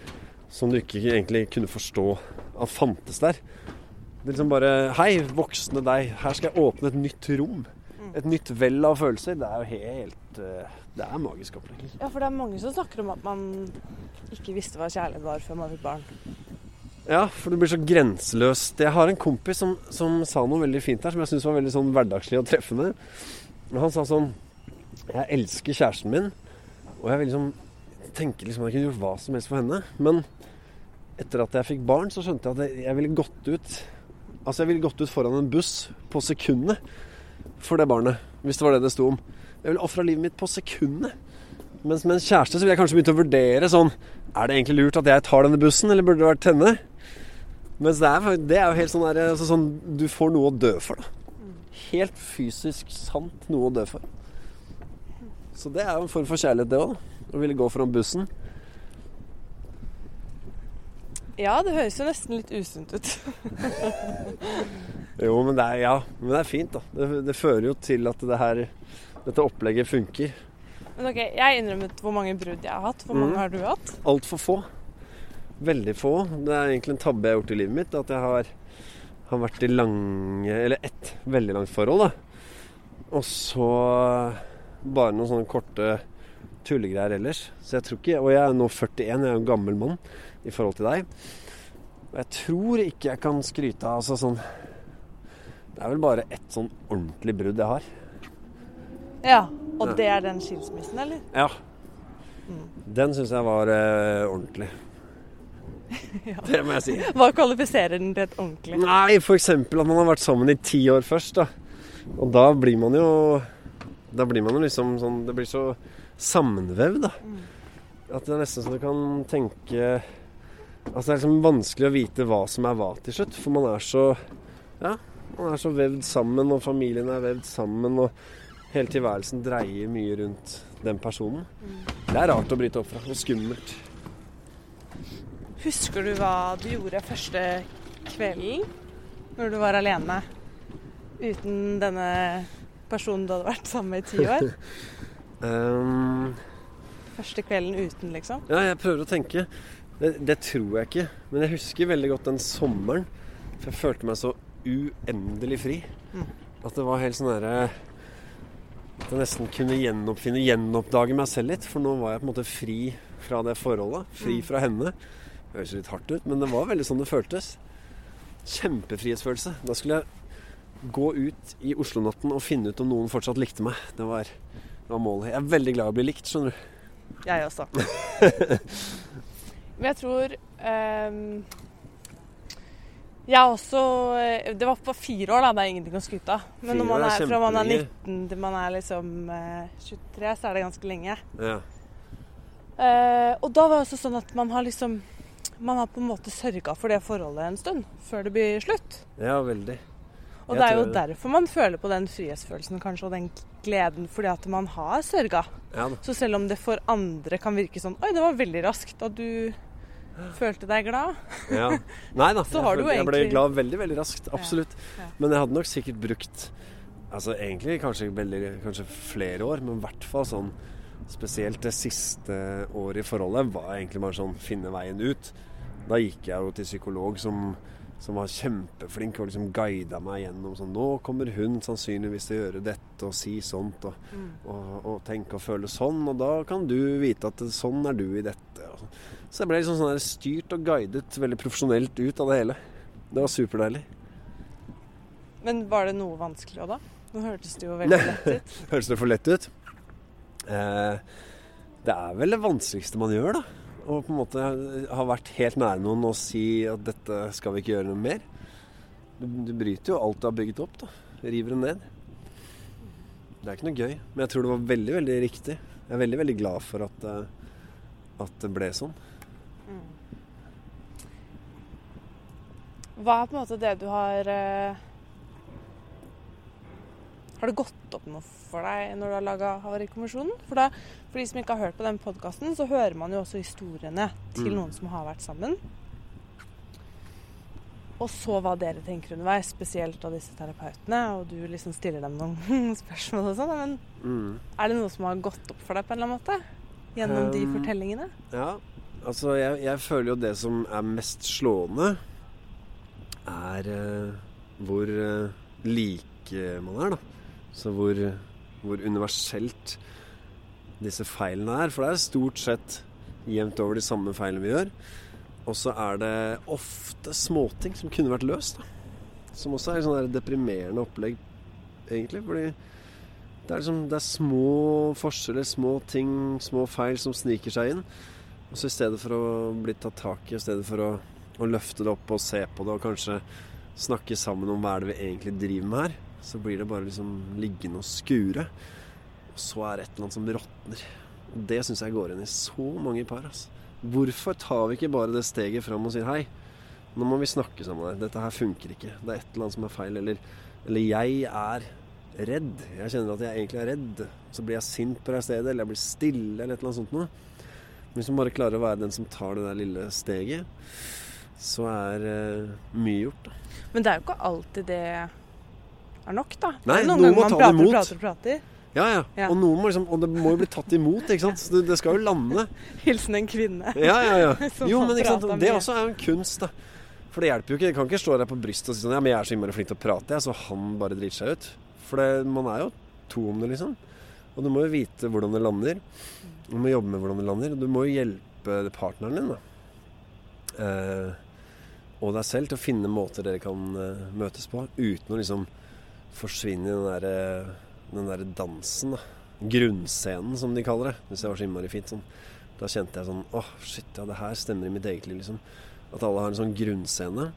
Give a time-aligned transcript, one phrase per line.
[0.51, 2.07] som du ikke egentlig kunne forstå
[2.61, 3.37] at fantes der.
[4.21, 6.11] Det er liksom bare Hei, voksne deg.
[6.21, 7.63] Her skal jeg åpne et nytt rom.
[8.17, 9.37] Et nytt vell av følelser.
[9.39, 11.85] Det er jo helt eh, Det er magisk opplegg.
[12.01, 13.45] Ja, for det er mange som snakker om at man
[14.35, 16.03] ikke visste hva kjærlighet var før man fikk barn.
[17.07, 18.83] Ja, for det blir så grenseløst.
[18.83, 21.57] Jeg har en kompis som, som sa noe veldig fint her, som jeg syns var
[21.57, 22.91] veldig sånn hverdagslig og treffende.
[23.71, 24.33] Han sa sånn
[25.07, 26.29] Jeg elsker kjæresten min,
[26.99, 27.51] og jeg vil liksom
[28.15, 29.81] tenker liksom at jeg kunne gjort hva som helst for henne.
[30.03, 30.21] Men
[31.21, 33.81] etter at jeg fikk barn, så skjønte jeg at jeg ville gått ut
[34.41, 36.79] Altså, jeg ville gått ut foran en buss på sekundet
[37.61, 38.17] for det barnet.
[38.41, 39.19] Hvis det var det det sto om.
[39.61, 41.13] Jeg ville ofra livet mitt på sekundet.
[41.81, 43.87] Mens med en kjæreste så ville jeg kanskje begynt å vurdere sånn
[44.37, 46.73] Er det egentlig lurt at jeg tar denne bussen, eller burde det vært henne?
[47.81, 49.65] Mens det er, det er jo helt sånn der altså sånn,
[49.97, 51.49] Du får noe å dø for, da.
[51.91, 54.05] Helt fysisk sant noe å dø for.
[55.57, 56.93] Så det er jo en form for kjærlighet, det òg.
[57.31, 58.29] Å ville gå foran bussen.
[61.41, 63.11] Ja, det høres jo nesten litt usunt ut.
[65.21, 66.79] Jo, men det er, ja, men det er fint, da.
[66.95, 68.61] Det, det fører jo til at det her,
[69.25, 70.31] dette opplegget funker.
[70.97, 73.03] Men ok, Jeg innrømmet hvor mange brudd jeg har hatt.
[73.07, 73.37] Hvor mange Mm.
[73.37, 73.91] har du hatt?
[74.05, 74.55] Altfor få.
[75.61, 76.13] Veldig få.
[76.45, 77.95] Det er egentlig en tabbe jeg har gjort i livet mitt.
[77.95, 78.45] At jeg har,
[79.29, 82.11] har vært i lange Eller ett veldig langt forhold, da.
[83.11, 84.33] Og så
[84.83, 86.01] bare noen sånne korte
[86.65, 87.51] tullegreier ellers.
[87.61, 89.97] Så jeg tror ikke Og jeg er nå 41, jeg er jo en gammel mann
[90.45, 91.05] i forhold til deg.
[92.11, 94.39] Og jeg tror ikke jeg kan skryte av altså sånn
[95.75, 97.81] Det er vel bare ett sånn ordentlig brudd jeg har.
[99.23, 99.47] Ja,
[99.81, 99.93] Og Ja.
[99.97, 101.19] det er den skilsmissen, eller?
[101.33, 101.47] Ja.
[102.47, 102.65] Mm.
[102.93, 104.67] Den syns jeg var eh, ordentlig.
[106.47, 106.95] Det må jeg si.
[107.17, 108.77] Hva kvalifiserer den til et ordentlig?
[108.83, 109.49] Nei, f.eks.
[109.49, 111.39] at man har vært sammen i ti år først.
[111.41, 111.47] da.
[112.17, 113.41] Og da blir man jo
[114.11, 115.75] Da blir man jo liksom sånn Det blir så
[116.17, 117.11] sammenvevd, da.
[118.11, 120.01] At det er nesten så du kan tenke
[120.89, 123.37] Altså det er liksom vanskelig å vite hva som er hva til slutt.
[123.37, 124.05] For man er så
[124.81, 124.95] Ja,
[125.37, 128.09] man er så vevd sammen, og familien er vevd sammen, og
[128.73, 131.45] hele tilværelsen dreier mye rundt den personen.
[132.07, 133.01] Det er rart å bryte opp fra.
[133.05, 133.75] Og skummelt.
[135.61, 137.41] Husker du hva du gjorde første
[138.09, 138.63] kvelden
[139.37, 140.17] når du var alene
[141.21, 142.07] uten denne
[142.89, 144.51] personen du hadde vært sammen med i ti år?
[145.41, 146.35] Um,
[147.15, 148.43] Første kvelden uten, liksom?
[148.45, 149.45] Ja, jeg prøver å tenke.
[149.97, 151.05] Det, det tror jeg ikke.
[151.31, 153.07] Men jeg husker veldig godt den sommeren.
[153.55, 154.35] For jeg følte meg så
[154.65, 155.79] uendelig fri.
[156.13, 156.27] Mm.
[156.61, 157.55] At det var helt sånn derre
[159.01, 161.65] At jeg nesten kunne gjenoppfinne, gjenoppdage meg selv litt.
[161.67, 162.77] For nå var jeg på en måte fri
[163.25, 164.05] fra det forholdet.
[164.17, 164.43] Fri Mm.
[164.47, 164.93] fra henne.
[165.51, 167.57] Det høres litt hardt ut, men det var veldig sånn det føltes.
[168.47, 169.55] Kjempefrihetsfølelse.
[169.67, 170.05] Da skulle jeg
[170.91, 173.75] gå ut i Oslo-natten og finne ut om noen fortsatt likte meg.
[173.97, 175.27] Det var, det var målet.
[175.33, 176.59] Jeg er veldig glad i å bli likt, skjønner du.
[177.27, 177.67] Jeg også.
[179.77, 181.43] Men jeg tror ehm,
[183.29, 183.81] Jeg også
[184.17, 185.51] eh, Det var på fire år, da.
[185.53, 186.47] Det er ingenting å skryte av.
[186.65, 190.33] Men når man er er, fra man er 19 til man er liksom eh, 23,
[190.39, 191.17] så er det ganske lenge.
[191.37, 191.59] Ja.
[192.81, 195.01] Eh, og da var det også sånn at man har liksom
[195.61, 199.03] Man har på en måte sørga for det forholdet en stund før det blir slutt.
[199.21, 199.77] ja, veldig.
[200.49, 203.27] Og det er jo derfor man føler på den frihetsfølelsen kanskje, og den
[203.63, 205.45] gleden fordi at man har sørga.
[205.75, 205.85] Ja.
[206.03, 209.13] Så selv om det for andre kan virke sånn Oi, det var veldig raskt at
[209.15, 209.53] du
[210.37, 211.15] følte deg glad.
[211.51, 211.69] Ja.
[212.15, 212.43] Nei da.
[212.51, 214.27] Så har jeg, du jeg ble glad veldig, veldig raskt.
[214.35, 214.75] Absolutt.
[214.99, 215.07] ja.
[215.19, 216.49] Men jeg hadde nok sikkert brukt
[217.11, 220.51] Altså egentlig kanskje, veldig, kanskje flere år, men i hvert fall sånn
[221.11, 222.37] Spesielt det siste
[222.77, 225.31] året i forholdet var egentlig bare sånn finne veien ut.
[225.89, 227.49] Da gikk jeg jo til psykolog som,
[227.99, 232.43] som var kjempeflink og liksom guida meg gjennom sånn Nå kommer hun sannsynligvis til å
[232.45, 234.29] gjøre dette og si sånt og, Mm.
[234.45, 238.05] og, og tenke og føle sånn, og da kan du vite at sånn er du
[238.19, 238.69] i dette.
[238.71, 238.95] og sånn.
[239.31, 242.55] Så jeg ble liksom sånn styrt og guidet veldig profesjonelt ut av det hele.
[243.11, 243.81] Det var superdeilig.
[245.45, 246.79] Men var det noe vanskelig òg, da?
[247.11, 248.57] Nå hørtes det jo veldig lett ut.
[248.73, 249.47] hørtes det for lett ut?
[250.51, 251.21] Eh,
[251.87, 253.43] det er vel det vanskeligste man gjør, da.
[253.81, 254.49] Å på en måte
[254.91, 258.19] ha vært helt nære noen og si at dette skal vi ikke gjøre noe mer.
[259.21, 260.91] Du, du bryter jo alt du har bygget opp, da.
[261.23, 261.87] River det ned.
[263.41, 263.95] Det er ikke noe gøy.
[264.11, 265.55] Men jeg tror det var veldig, veldig riktig.
[265.87, 267.55] Jeg er veldig, veldig glad for at, eh,
[268.27, 268.93] at det ble sånn.
[273.01, 274.75] Hva er på en måte det du har eh,
[277.41, 280.35] Har det gått opp noe for deg når du har laga Havarikommisjonen?
[280.45, 280.67] For, da,
[281.09, 284.11] for de som ikke har hørt på den podkasten, så hører man jo også historiene
[284.35, 284.57] til Mm.
[284.59, 285.55] noen som har vært sammen.
[288.01, 290.99] Og så hva dere tenker underveis, spesielt av disse terapeutene.
[291.17, 293.57] Og du liksom stiller dem noen spørsmål og sånn.
[293.57, 294.39] Men Mm.
[294.59, 296.37] er det noe som har gått opp for deg på en eller annen måte?
[296.97, 298.09] Gjennom de Um, fortellingene?
[298.33, 298.59] Ja,
[299.05, 301.93] altså jeg, jeg føler jo det som er mest slående,
[303.31, 304.13] er eh,
[304.65, 305.31] hvor eh,
[305.67, 306.99] like man er, da.
[307.53, 307.97] Så hvor,
[308.63, 309.77] hvor universelt
[310.81, 311.73] disse feilene er.
[311.73, 312.81] For det er stort sett
[313.29, 314.71] jevnt over de samme feilene vi gjør.
[315.49, 316.13] Og så er det
[316.51, 318.61] ofte småting som kunne vært løst.
[318.61, 318.67] Da.
[319.37, 321.17] Som også er der deprimerende opplegg,
[321.89, 322.23] egentlig.
[322.25, 326.11] Fordi det er, liksom, det er små forskjeller, små ting,
[326.43, 327.85] små feil som sniker seg inn.
[328.51, 329.23] Og så i stedet for å
[329.55, 330.91] bli tatt tak i, i stedet for å,
[331.39, 333.21] å løfte det opp og se på det og kanskje
[333.79, 336.85] snakke sammen om hva er det vi egentlig driver med her, så blir det bare
[336.85, 338.45] liksom liggende og skure.
[339.31, 340.83] Og så er det et eller annet som råtner.
[341.31, 343.23] Og det syns jeg går inn i så mange par.
[343.29, 343.49] Altså.
[343.81, 346.25] Hvorfor tar vi ikke bare det steget fram og sier hei?
[346.91, 347.99] Nå må vi snakke sammen her.
[348.03, 348.97] Dette her funker ikke.
[348.99, 349.99] Det er et eller annet som er feil.
[350.01, 350.19] Eller,
[350.67, 351.67] eller jeg er
[352.27, 352.65] redd.
[352.75, 354.03] Jeg kjenner at jeg egentlig er redd.
[354.35, 356.81] Så blir jeg sint på det stedet, eller jeg blir stille, eller et eller annet
[356.81, 357.07] sånt noe.
[357.95, 360.45] Hvis man bare klarer å være den som tar det der lille steget,
[361.41, 363.25] så er uh, mye gjort.
[363.27, 363.35] da.
[363.73, 366.55] Men det er jo ikke alltid det er nok, da.
[366.69, 367.75] Nei, noen noen må man ta det prater og imot.
[367.75, 368.41] prater prater.
[368.71, 369.03] Ja, ja.
[369.19, 369.27] Ja.
[369.27, 371.43] Og, må liksom, og det må jo bli tatt imot, ikke sant.
[371.51, 372.45] Det, det skal jo lande.
[372.85, 373.73] Hilsen en kvinne.
[373.75, 374.33] Ja, ja, ja.
[374.71, 375.27] Jo, men ikke sant?
[375.41, 376.51] det også er jo en kunst, da.
[377.11, 377.67] For det hjelper jo ikke.
[377.67, 379.35] Jeg kan ikke slå deg på brystet og si sånn Ja, men jeg er så
[379.35, 381.49] innmari flink til å prate, jeg, så han bare driter seg ut.
[381.89, 382.69] For det, man er jo
[383.11, 383.73] to om det, liksom.
[384.31, 385.81] Og du må jo vite hvordan det lander.
[386.49, 387.57] Du må jobbe med hvordan du lander.
[387.59, 389.39] Du må jo hjelpe partneren din, da.
[390.61, 391.11] Eh,
[392.01, 395.45] og deg selv til å finne måter dere kan eh, møtes på, uten å liksom
[396.17, 397.17] forsvinne i den derre
[397.91, 399.01] den der dansen, da.
[399.41, 400.97] Grunnscenen, som de kaller det.
[401.09, 402.03] Hvis jeg var så innmari fint sånn.
[402.59, 405.39] Da kjente jeg sånn Åh, shit, ja, det her stemmer i mitt eget liv, liksom.
[405.91, 407.31] At alle har en sånn grunnscene.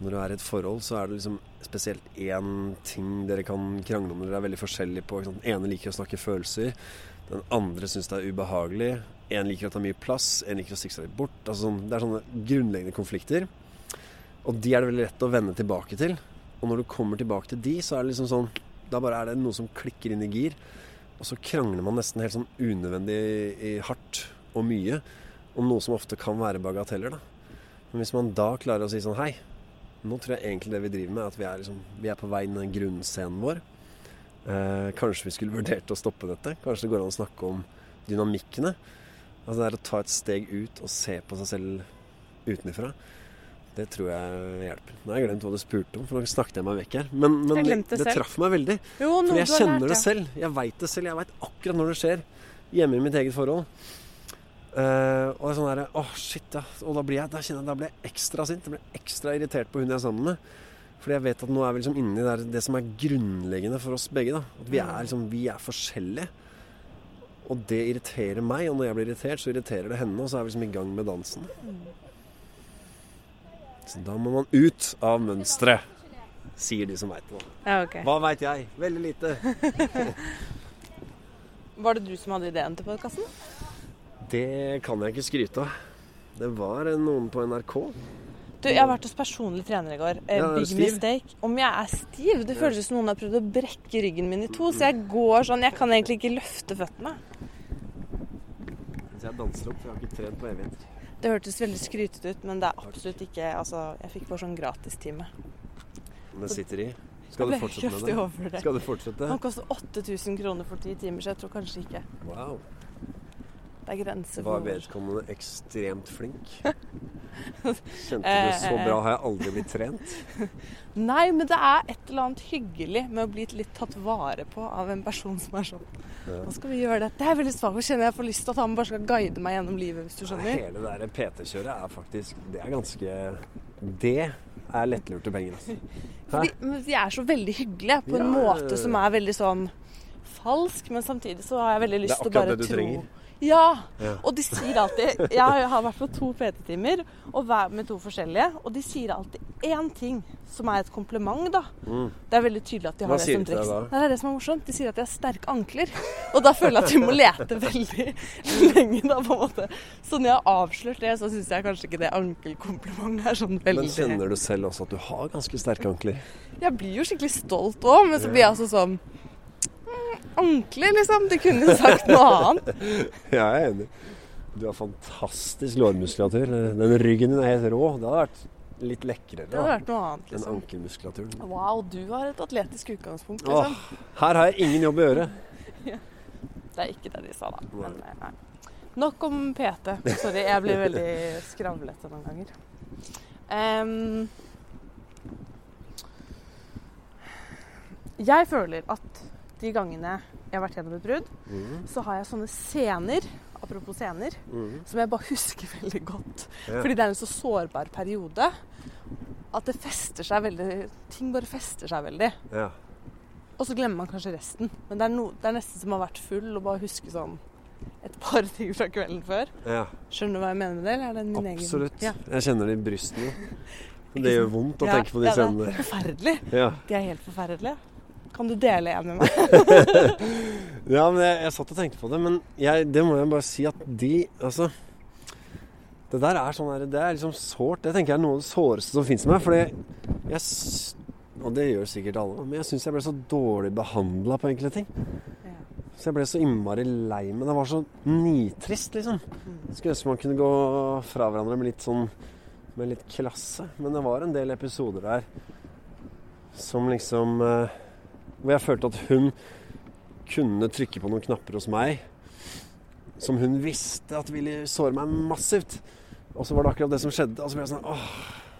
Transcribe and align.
Når 0.00 0.12
du 0.12 0.16
er 0.18 0.32
i 0.32 0.36
et 0.38 0.44
forhold, 0.44 0.82
så 0.84 0.98
er 0.98 1.08
det 1.08 1.18
liksom 1.18 1.38
spesielt 1.64 2.18
én 2.18 2.74
ting 2.88 3.28
dere 3.28 3.44
kan 3.46 3.78
krangle 3.86 4.14
om. 4.14 4.24
Dere 4.24 4.40
er 4.40 4.46
veldig 4.48 4.60
forskjellige 4.60 5.06
på. 5.08 5.22
Den 5.28 5.40
ene 5.54 5.70
liker 5.70 5.92
å 5.92 5.98
snakke 6.00 6.20
følelser. 6.20 6.72
Den 7.30 7.44
andre 7.54 7.88
syns 7.90 8.10
det 8.10 8.18
er 8.18 8.32
ubehagelig. 8.32 8.90
En 9.30 9.46
liker 9.46 9.68
å 9.68 9.74
ta 9.74 9.82
mye 9.82 9.98
plass. 9.98 10.42
En 10.48 10.58
liker 10.58 10.74
å 10.74 10.78
stikke 10.80 10.96
seg 10.96 11.06
litt 11.06 11.16
bort. 11.18 11.36
Altså 11.44 11.68
sånn, 11.68 11.84
det 11.86 11.96
er 11.96 12.04
sånne 12.04 12.44
grunnleggende 12.50 12.96
konflikter. 12.96 13.46
Og 14.48 14.58
de 14.58 14.74
er 14.74 14.82
det 14.82 14.90
veldig 14.90 15.04
lett 15.04 15.24
å 15.24 15.30
vende 15.30 15.54
tilbake 15.56 15.98
til. 16.00 16.16
Og 16.60 16.68
når 16.68 16.82
du 16.82 16.90
kommer 16.90 17.20
tilbake 17.20 17.52
til 17.52 17.62
de, 17.62 17.76
så 17.84 17.96
er 17.96 18.04
det 18.04 18.12
liksom 18.12 18.28
sånn 18.30 18.50
Da 18.90 18.98
bare 19.00 19.20
er 19.22 19.30
det 19.30 19.38
noe 19.38 19.54
som 19.54 19.68
klikker 19.70 20.10
inn 20.10 20.24
i 20.26 20.30
gir. 20.32 20.56
Og 21.20 21.28
så 21.28 21.38
krangler 21.38 21.84
man 21.86 21.98
nesten 22.00 22.24
helt 22.24 22.34
sånn 22.34 22.48
unødvendig 22.58 23.80
hardt 23.86 24.24
og 24.56 24.64
mye 24.66 24.98
om 25.54 25.68
noe 25.68 25.82
som 25.84 25.94
ofte 25.94 26.18
kan 26.18 26.38
være 26.40 26.62
bagateller. 26.62 27.14
da. 27.14 27.20
Men 27.92 28.02
hvis 28.02 28.14
man 28.16 28.32
da 28.34 28.56
klarer 28.58 28.86
å 28.86 28.90
si 28.90 29.02
sånn 29.02 29.18
Hei, 29.18 29.34
nå 30.02 30.16
tror 30.18 30.36
jeg 30.36 30.48
egentlig 30.48 30.72
det 30.74 30.82
vi 30.86 30.92
driver 30.96 31.14
med, 31.14 31.22
er 31.22 31.30
at 31.30 31.38
vi 31.38 31.46
er, 31.46 31.62
liksom, 31.62 31.80
vi 32.00 32.10
er 32.10 32.18
på 32.18 32.30
vei 32.30 32.44
inn 32.46 32.58
i 32.58 32.70
grunnscenen 32.72 33.40
vår. 33.42 33.60
Eh, 34.48 34.90
kanskje 34.96 35.28
vi 35.28 35.34
skulle 35.36 35.54
vurdert 35.54 35.92
å 35.92 35.98
stoppe 35.98 36.30
dette? 36.30 36.56
Kanskje 36.64 36.86
det 36.86 36.92
går 36.94 37.04
an 37.04 37.12
å 37.12 37.18
snakke 37.18 37.48
om 37.48 37.62
dynamikkene? 38.08 38.74
Altså 39.44 39.58
det 39.58 39.66
er 39.68 39.76
å 39.76 39.84
ta 39.90 40.00
et 40.00 40.12
steg 40.12 40.48
ut 40.52 40.82
og 40.84 40.92
se 40.92 41.18
på 41.26 41.40
seg 41.40 41.50
selv 41.50 42.48
utenfra. 42.48 42.92
Det 43.76 43.86
tror 43.94 44.10
jeg 44.10 44.66
hjelper. 44.66 44.96
Nå 45.04 45.12
har 45.12 45.20
jeg 45.20 45.28
glemt 45.28 45.44
hva 45.46 45.52
du 45.54 45.60
spurte 45.62 46.00
om, 46.00 46.06
for 46.08 46.18
nå 46.18 46.28
snakket 46.28 46.58
jeg 46.58 46.66
meg 46.66 46.80
vekk 46.80 46.96
her. 46.98 47.12
Men, 47.12 47.36
men 47.46 47.62
det, 47.68 47.78
det 47.92 48.14
traff 48.16 48.34
meg 48.42 48.54
veldig. 48.56 48.76
Jo, 49.00 49.10
For 49.28 49.38
jeg 49.38 49.50
kjenner 49.52 49.84
lært, 49.84 49.92
det 49.92 49.98
selv. 50.00 50.34
Jeg 50.42 50.52
veit 50.56 50.82
det 50.82 50.90
selv. 50.90 51.10
Jeg 51.10 51.18
veit 51.20 51.32
akkurat 51.48 51.78
når 51.78 51.92
det 51.92 51.98
skjer. 52.00 52.24
Hjemme 52.80 52.98
i 52.98 53.04
mitt 53.04 53.18
eget 53.20 53.36
forhold. 53.36 53.64
Uh, 54.70 55.30
og 55.34 55.44
det 55.44 55.50
er 55.50 55.56
sånn 55.58 55.66
derre 55.66 55.84
Åh, 55.98 56.10
shit, 56.14 56.52
ja. 56.54 56.60
Og 56.86 56.94
da 56.94 57.02
blir 57.02 57.16
jeg 57.18 57.30
Da 57.32 57.40
kjenner 57.42 57.58
jeg 57.58 57.66
da 57.66 57.74
blir 57.74 57.88
jeg 57.88 58.12
ekstra 58.12 58.44
sint. 58.46 58.66
Jeg 58.66 58.76
blir 58.76 59.00
ekstra 59.00 59.32
irritert 59.34 59.72
på 59.72 59.82
hun 59.82 59.88
jeg 59.90 59.96
er 59.96 60.04
sammen 60.04 60.28
med. 60.30 60.52
Fordi 61.00 61.14
jeg 61.16 61.22
vet 61.24 61.42
at 61.46 61.48
nå 61.50 61.62
er 61.64 61.72
vi 61.72 61.80
liksom 61.80 61.96
inne 61.96 62.20
i 62.20 62.24
det, 62.26 62.50
det 62.52 62.62
som 62.66 62.76
er 62.76 62.88
grunnleggende 63.00 63.78
for 63.80 63.96
oss 63.96 64.08
begge. 64.12 64.32
da 64.36 64.42
At 64.60 64.68
vi 64.68 64.78
Mm. 64.80 64.88
er 64.88 65.02
liksom 65.06 65.30
Vi 65.30 65.46
er 65.48 65.58
forskjellige. 65.58 66.28
Og 67.50 67.66
det 67.66 67.80
irriterer 67.88 68.42
meg. 68.42 68.68
Og 68.70 68.76
når 68.76 68.84
jeg 68.86 68.94
blir 68.94 69.06
irritert, 69.08 69.40
så 69.40 69.50
irriterer 69.50 69.88
det 69.88 69.98
henne. 69.98 70.20
Og 70.20 70.28
så 70.30 70.38
er 70.38 70.44
vi 70.44 70.50
liksom 70.50 70.62
i 70.68 70.72
gang 70.72 70.94
med 70.94 71.06
dansen. 71.06 71.46
Så 73.86 73.98
da 74.04 74.12
må 74.16 74.30
man 74.30 74.46
ut 74.52 74.94
av 75.02 75.18
mønsteret. 75.20 75.80
Sier 76.56 76.86
de 76.86 76.96
som 76.96 77.08
veit 77.10 77.24
det. 77.30 77.40
Ja, 77.66 77.82
okay. 77.82 78.02
Hva 78.04 78.20
veit 78.20 78.40
jeg? 78.44 78.66
Veldig 78.78 79.00
lite. 79.02 79.36
Var 81.80 81.94
det 81.96 82.04
du 82.06 82.16
som 82.20 82.32
hadde 82.36 82.50
ideen 82.52 82.76
til 82.76 82.84
podkasten? 82.84 83.24
Det 84.30 84.82
kan 84.84 85.00
jeg 85.00 85.14
ikke 85.14 85.24
skryte 85.26 85.64
av. 85.64 85.70
Det 86.38 86.48
var 86.56 86.84
noen 87.00 87.26
på 87.32 87.42
NRK. 87.48 87.74
Du, 88.60 88.68
jeg 88.68 88.76
har 88.80 88.88
vært 88.90 89.06
hos 89.08 89.14
personlig 89.16 89.64
trener 89.64 89.94
i 89.94 89.98
går. 90.00 90.18
Eh, 90.28 90.36
Ja, 90.36 90.48
big 90.54 90.66
stiv? 90.68 90.80
mistake. 90.82 91.36
Om 91.42 91.56
jeg 91.56 91.70
er 91.72 91.86
stiv? 91.96 92.42
Det 92.46 92.56
føles 92.60 92.86
som 92.86 92.98
noen 92.98 93.08
har 93.08 93.16
prøvd 93.16 93.38
å 93.38 93.52
brekke 93.56 94.02
ryggen 94.04 94.28
min 94.28 94.42
i 94.44 94.48
to. 94.52 94.68
Så 94.72 94.84
jeg 94.90 95.06
går 95.08 95.46
sånn 95.48 95.62
Jeg 95.64 95.74
kan 95.78 95.88
egentlig 95.88 96.18
ikke 96.20 96.34
løfte 96.36 96.76
føttene. 96.76 97.14
Så 99.18 99.28
jeg 99.28 99.36
danser 99.38 99.68
opp, 99.70 99.78
for 99.80 99.88
jeg 99.88 99.94
har 99.94 100.02
ikke 100.02 100.16
trent 100.16 100.38
på 100.40 100.48
evigheter. 100.50 100.86
Det 101.20 101.30
hørtes 101.30 101.60
veldig 101.60 101.78
skrytete 101.80 102.30
ut, 102.32 102.44
men 102.48 102.60
det 102.62 102.68
er 102.70 102.84
absolutt 102.88 103.20
ikke 103.26 103.48
Altså, 103.52 103.80
jeg 104.00 104.10
fikk 104.14 104.28
bare 104.28 104.42
sånn 104.44 104.56
gratistime. 104.56 105.26
Men 106.32 106.46
det 106.46 106.50
sitter 106.54 106.84
i. 106.86 106.94
Skal 107.30 107.50
du 107.52 107.58
fortsette 107.60 107.90
med 107.92 108.40
det? 108.40 108.50
det. 108.52 108.60
Skal 108.60 108.74
du 108.74 108.80
fortsette? 108.80 109.28
Han 109.28 109.38
koster 109.38 109.64
8000 109.70 110.36
kroner 110.40 110.64
for 110.64 110.76
ti 110.76 110.94
timer, 110.98 111.20
så 111.22 111.30
jeg 111.34 111.38
tror 111.42 111.52
kanskje 111.52 111.84
ikke. 111.84 112.02
Wow. 112.26 112.58
Det 113.90 113.96
er 113.96 114.04
grenser 114.04 114.44
for 114.44 114.54
Var 114.54 114.66
vedkommende 114.68 115.32
ekstremt 115.32 116.10
flink? 116.14 116.50
Kjente 117.64 118.34
du 118.46 118.52
så 118.62 118.76
bra? 118.76 118.98
Har 119.02 119.16
jeg 119.16 119.20
aldri 119.26 119.50
blitt 119.56 119.72
trent? 119.72 120.12
Nei, 121.10 121.24
men 121.34 121.48
det 121.50 121.58
er 121.58 121.90
et 121.90 122.12
eller 122.12 122.28
annet 122.28 122.44
hyggelig 122.52 123.02
med 123.08 123.24
å 123.24 123.32
bli 123.34 123.48
litt 123.58 123.72
tatt 123.74 123.96
vare 124.04 124.46
på 124.52 124.62
av 124.62 124.92
en 124.94 125.02
person 125.02 125.34
som 125.42 125.58
er 125.58 125.66
sånn 125.72 125.82
Hva 126.28 126.38
Nå 126.46 126.54
skal 126.54 126.70
vi 126.70 126.78
gjøre 126.84 127.00
det. 127.02 127.10
Det 127.18 127.26
er 127.32 127.40
veldig 127.42 127.56
svakt. 127.56 127.82
Kjenner 127.88 128.06
jeg 128.12 128.18
får 128.20 128.30
lyst 128.30 128.46
til 128.46 128.54
at 128.54 128.62
han 128.62 128.78
bare 128.78 128.92
skal 128.92 129.10
guide 129.10 129.42
meg 129.42 129.58
gjennom 129.58 129.82
livet, 129.82 130.06
hvis 130.06 130.22
du 130.22 130.24
skjønner. 130.30 130.54
Hele 130.54 130.86
det 130.86 130.96
der 131.02 131.14
PT-kjøret 131.18 131.74
er 131.74 131.94
faktisk 131.98 132.48
Det 132.54 132.62
er 132.62 132.74
ganske 132.78 133.20
Det 134.06 134.16
er 134.22 134.90
lettlurte 134.94 135.34
penger, 135.34 135.58
altså. 135.58 135.78
Fordi, 136.30 136.54
men 136.62 136.82
de 136.86 137.00
er 137.02 137.14
så 137.18 137.26
veldig 137.26 137.58
hyggelige 137.58 138.02
på 138.06 138.20
en 138.20 138.28
Ja, 138.28 138.34
måte 138.38 138.78
som 138.78 138.94
er 139.02 139.14
veldig 139.18 139.34
sånn 139.34 139.70
falsk, 140.40 140.92
men 140.94 141.02
samtidig 141.02 141.42
så 141.42 141.58
har 141.58 141.74
jeg 141.74 141.88
veldig 141.88 142.06
lyst 142.06 142.20
til 142.22 142.30
å 142.30 142.36
bare 142.38 142.54
tro. 142.54 142.54
Det 142.54 142.54
er 142.54 142.54
akkurat 142.54 142.62
det 142.62 142.68
du 142.70 142.76
trenger. 142.76 143.16
Ja, 143.40 143.78
Ja. 144.00 144.16
og 144.22 144.34
de 144.36 144.42
sier 144.44 144.76
alltid 144.76 145.30
Jeg 145.32 145.68
har 145.72 145.82
vært 145.82 145.96
på 145.98 146.08
to 146.12 146.32
PT-timer 146.36 147.04
med 147.70 147.86
to 147.88 147.96
forskjellige, 147.98 148.50
og 148.64 148.72
de 148.74 148.82
sier 148.82 149.08
alltid 149.14 149.40
én 149.64 149.88
ting 149.94 150.22
som 150.50 150.68
er 150.68 150.80
et 150.80 150.90
kompliment, 150.92 151.46
da. 151.52 151.62
Mm. 151.86 152.10
Det 152.30 152.36
er 152.36 152.42
veldig 152.42 152.62
tydelig 152.64 152.88
at 152.90 152.98
de 152.98 153.04
Hva 153.06 153.16
har 153.16 153.18
det 153.18 153.34
som 153.34 153.44
triks. 153.44 153.68
da? 153.68 153.80
Det 153.90 153.98
er 154.04 154.08
det 154.08 154.18
som 154.20 154.28
er 154.30 154.34
morsomt. 154.34 154.64
De 154.66 154.72
sier 154.72 154.88
at 154.88 154.94
de 154.96 155.00
har 155.04 155.10
sterke 155.10 155.46
ankler. 155.52 155.88
Og 156.34 156.42
da 156.42 156.52
føler 156.52 156.80
jeg 156.80 156.84
at 156.84 156.90
de 156.90 156.98
må 156.98 157.12
lete 157.16 157.58
veldig 157.60 158.06
lenge, 158.74 159.02
da, 159.08 159.20
på 159.20 159.32
en 159.36 159.40
måte. 159.44 159.68
Så 160.02 160.18
når 160.18 160.26
jeg 160.32 160.36
har 160.36 160.52
avslørt 160.56 161.00
det, 161.00 161.14
så 161.20 161.30
syns 161.30 161.48
jeg 161.54 161.64
kanskje 161.64 161.88
ikke 161.90 162.00
det 162.02 162.10
ankelkomplimentet 162.16 163.26
er 163.30 163.38
sånn 163.40 163.60
veldig 163.64 163.86
Men 163.86 163.94
kjenner 163.94 164.28
du 164.32 164.36
selv 164.36 164.68
også 164.70 164.82
at 164.88 164.90
du 164.90 164.96
har 165.08 165.28
ganske 165.32 165.58
sterke 165.64 165.88
ankler? 165.92 166.20
Jeg 166.60 166.76
blir 166.76 166.94
jo 167.00 167.06
skikkelig 167.08 167.30
stolt 167.38 167.80
òg, 167.88 168.08
men 168.10 168.20
så 168.20 168.28
blir 168.32 168.42
jeg 168.44 168.50
altså 168.52 168.68
sånn 168.72 168.98
mm, 169.90 170.30
Ankler, 170.44 170.94
liksom. 170.98 171.26
Du 171.30 171.36
kunne 171.42 171.66
jo 171.68 171.76
sagt 171.78 172.08
noe 172.10 172.30
annet. 172.38 172.72
Jeg 173.36 173.42
er 173.42 173.68
enig. 173.70 173.88
Du 174.54 174.66
har 174.66 174.74
fantastisk 174.74 175.78
lårmuskulatur. 175.78 176.46
Den 176.80 176.96
ryggen 177.02 177.34
din 177.34 177.42
er 177.42 177.54
helt 177.54 177.70
rå. 177.72 177.84
Det 177.98 178.08
hadde 178.08 178.24
vært 178.24 178.40
litt 178.80 179.04
lekrere 179.04 179.46
Det 179.46 179.58
hadde 179.58 179.72
vært 179.74 179.90
noe 179.90 180.04
annet, 180.10 180.30
enn 180.30 180.40
Den 180.40 180.52
ankelmuskulaturen. 180.54 181.32
Wow, 181.50 181.82
du 181.92 182.00
har 182.10 182.30
et 182.30 182.40
atletisk 182.40 182.94
utgangspunkt, 182.96 183.44
Åh, 183.48 183.66
liksom. 183.68 183.98
her 184.22 184.40
har 184.40 184.50
jeg 184.50 184.66
ingen 184.66 184.86
jobb 184.88 185.00
å 185.00 185.08
gjøre. 185.08 185.26
Det 186.70 186.84
er 186.86 186.92
ikke 186.94 187.10
det 187.12 187.20
de 187.26 187.32
sa, 187.36 187.50
da. 187.52 187.58
Men 187.76 187.96
eh, 188.06 188.14
nei. 188.22 188.30
Nok 189.02 189.24
om 189.26 189.40
PT. 189.54 189.90
Sorry, 190.20 190.44
jeg 190.46 190.62
blir 190.64 190.78
veldig 190.80 191.10
skravlete 191.50 192.08
noen 192.08 192.22
ganger. 192.24 192.52
Um, 193.50 194.28
jeg 198.22 198.48
føler 198.48 198.86
at 198.94 199.20
de 199.60 199.72
gangene 199.74 200.16
jeg 200.50 200.56
har 200.56 200.64
vært 200.64 200.78
gjennom 200.78 200.96
et 200.96 201.04
brudd, 201.04 201.30
mm. 201.46 201.78
så 201.90 202.02
har 202.06 202.18
jeg 202.18 202.28
sånne 202.30 202.48
scener, 202.50 203.26
apropos 203.60 203.98
scener, 203.98 204.34
mm. 204.50 204.80
som 204.88 205.02
jeg 205.02 205.12
bare 205.12 205.28
husker 205.32 205.74
veldig 205.78 206.02
godt. 206.12 206.46
Ja. 206.66 206.80
Fordi 206.80 206.96
det 206.96 207.04
er 207.04 207.12
en 207.12 207.20
så 207.20 207.28
sårbar 207.30 207.92
periode 207.94 208.50
at 209.50 209.66
det 209.66 209.74
fester 209.82 210.22
seg 210.26 210.44
veldig 210.44 210.66
Ting 211.10 211.32
bare 211.34 211.48
fester 211.48 211.90
seg 211.90 212.04
veldig. 212.06 212.28
Ja. 212.54 212.68
Og 213.60 213.66
så 213.68 213.74
glemmer 213.76 214.04
man 214.04 214.10
kanskje 214.10 214.32
resten. 214.36 214.70
Men 214.88 215.00
det 215.00 215.06
er, 215.06 215.12
no, 215.12 215.30
det 215.36 215.50
er 215.50 215.56
nesten 215.58 215.82
som 215.82 215.92
å 215.92 215.98
ha 215.98 216.06
vært 216.06 216.20
full 216.22 216.52
og 216.54 216.62
bare 216.64 216.80
huske 216.80 217.12
sånn 217.12 217.36
et 218.04 218.16
par 218.22 218.46
ting 218.56 218.72
fra 218.76 218.88
kvelden 218.92 219.20
før. 219.26 219.52
ja, 219.68 219.84
Skjønner 220.12 220.38
du 220.38 220.44
hva 220.44 220.52
jeg 220.54 220.60
mener 220.62 220.78
med 220.78 220.86
det? 220.88 220.96
Eller 220.96 221.08
er 221.10 221.18
det 221.18 221.26
min 221.28 221.52
absolutt. 221.54 221.96
egen 221.98 222.08
Ja. 222.08 222.34
Jeg 222.36 222.46
kjenner 222.48 222.70
det 222.70 222.76
i 222.78 222.82
brystene. 222.88 223.32
Det 224.10 224.32
gjør 224.34 224.48
vondt 224.54 224.82
å 224.82 224.88
tenke 224.94 225.14
på 225.14 225.22
de 225.22 225.28
ja, 225.28 225.34
det 225.36 225.68
er. 225.68 225.76
Forferdelig. 225.82 226.36
Ja. 226.56 226.70
De 226.88 226.96
er 226.98 227.06
helt 227.10 227.26
forferdelige. 227.26 227.76
Kan 228.40 228.48
du 228.48 228.54
dele 228.56 228.94
en 228.96 229.10
med 229.10 229.20
meg? 229.20 229.30
Ja, 230.90 231.04
men 231.12 231.20
jeg, 231.20 231.34
jeg 231.44 231.52
satt 231.54 231.72
og 231.74 231.76
tenkte 231.76 231.98
på 232.00 232.08
det, 232.10 232.18
men 232.24 232.38
jeg, 232.58 232.86
det 232.88 233.02
må 233.04 233.18
jeg 233.18 233.28
bare 233.30 233.44
si 233.44 233.66
at 233.68 233.82
de 233.84 234.14
Altså 234.40 234.70
Det 236.10 236.20
der 236.22 236.38
er 236.40 236.56
sånn 236.56 236.70
der, 236.72 236.86
Det 236.90 237.02
er 237.04 237.18
liksom 237.18 237.34
sårt. 237.36 237.82
Det 237.84 237.92
tenker 237.94 238.14
jeg 238.14 238.18
er 238.18 238.22
noe 238.24 238.38
av 238.38 238.40
det 238.40 238.46
såreste 238.48 238.96
som 238.96 239.04
fins 239.06 239.26
med 239.28 239.36
meg. 239.36 239.44
Fordi 239.44 239.60
jeg 240.32 241.44
Og 241.44 241.52
det 241.58 241.66
gjør 241.68 241.90
sikkert 241.92 242.20
alle, 242.22 242.46
men 242.46 242.58
jeg 242.58 242.70
syns 242.70 242.88
jeg 242.88 242.96
ble 242.96 243.02
så 243.04 243.12
dårlig 243.34 243.74
behandla 243.76 244.40
på 244.40 244.50
enkelte 244.50 244.72
ting. 244.80 244.88
Så 246.00 246.08
jeg 246.08 246.16
ble 246.16 246.24
så 246.32 246.40
innmari 246.40 246.86
lei 246.88 247.26
meg. 247.28 247.44
Det 247.44 247.58
var 247.60 247.68
så 247.68 247.82
nitrist, 248.08 248.96
liksom. 248.96 249.20
Skulle 249.68 249.92
ønske 249.92 250.08
man 250.08 250.20
kunne 250.24 250.40
gå 250.40 250.50
fra 251.12 251.28
hverandre 251.28 251.60
med 251.60 251.68
litt 251.68 251.84
sånn 251.84 252.08
Med 252.80 252.94
litt 252.94 253.04
klasse. 253.12 253.68
Men 253.76 253.92
det 253.92 254.02
var 254.08 254.24
en 254.24 254.32
del 254.32 254.56
episoder 254.56 255.04
der 255.04 255.30
som 256.56 256.88
liksom 256.90 257.38
eh, 257.44 257.78
Hvor 258.40 258.54
jeg 258.54 258.64
følte 258.64 258.90
at 258.90 259.00
hun 259.10 259.30
kunne 260.30 260.68
trykke 260.72 261.02
på 261.02 261.10
noen 261.10 261.24
knapper 261.24 261.58
hos 261.58 261.66
meg 261.70 261.98
som 263.20 263.36
hun 263.36 263.58
visste 263.60 264.16
at 264.16 264.30
ville 264.32 264.62
såre 264.70 264.94
meg 264.96 265.10
massivt. 265.28 265.80
Og 266.32 266.46
så 266.46 266.54
var 266.56 266.64
det 266.64 266.70
akkurat 266.74 266.94
det 266.94 267.00
som 267.02 267.12
skjedde. 267.12 267.42
Og 267.44 267.50
så 267.52 267.58
ble 267.58 267.66
jeg 267.66 267.72
sånn 267.74 267.88
åh, 267.90 268.04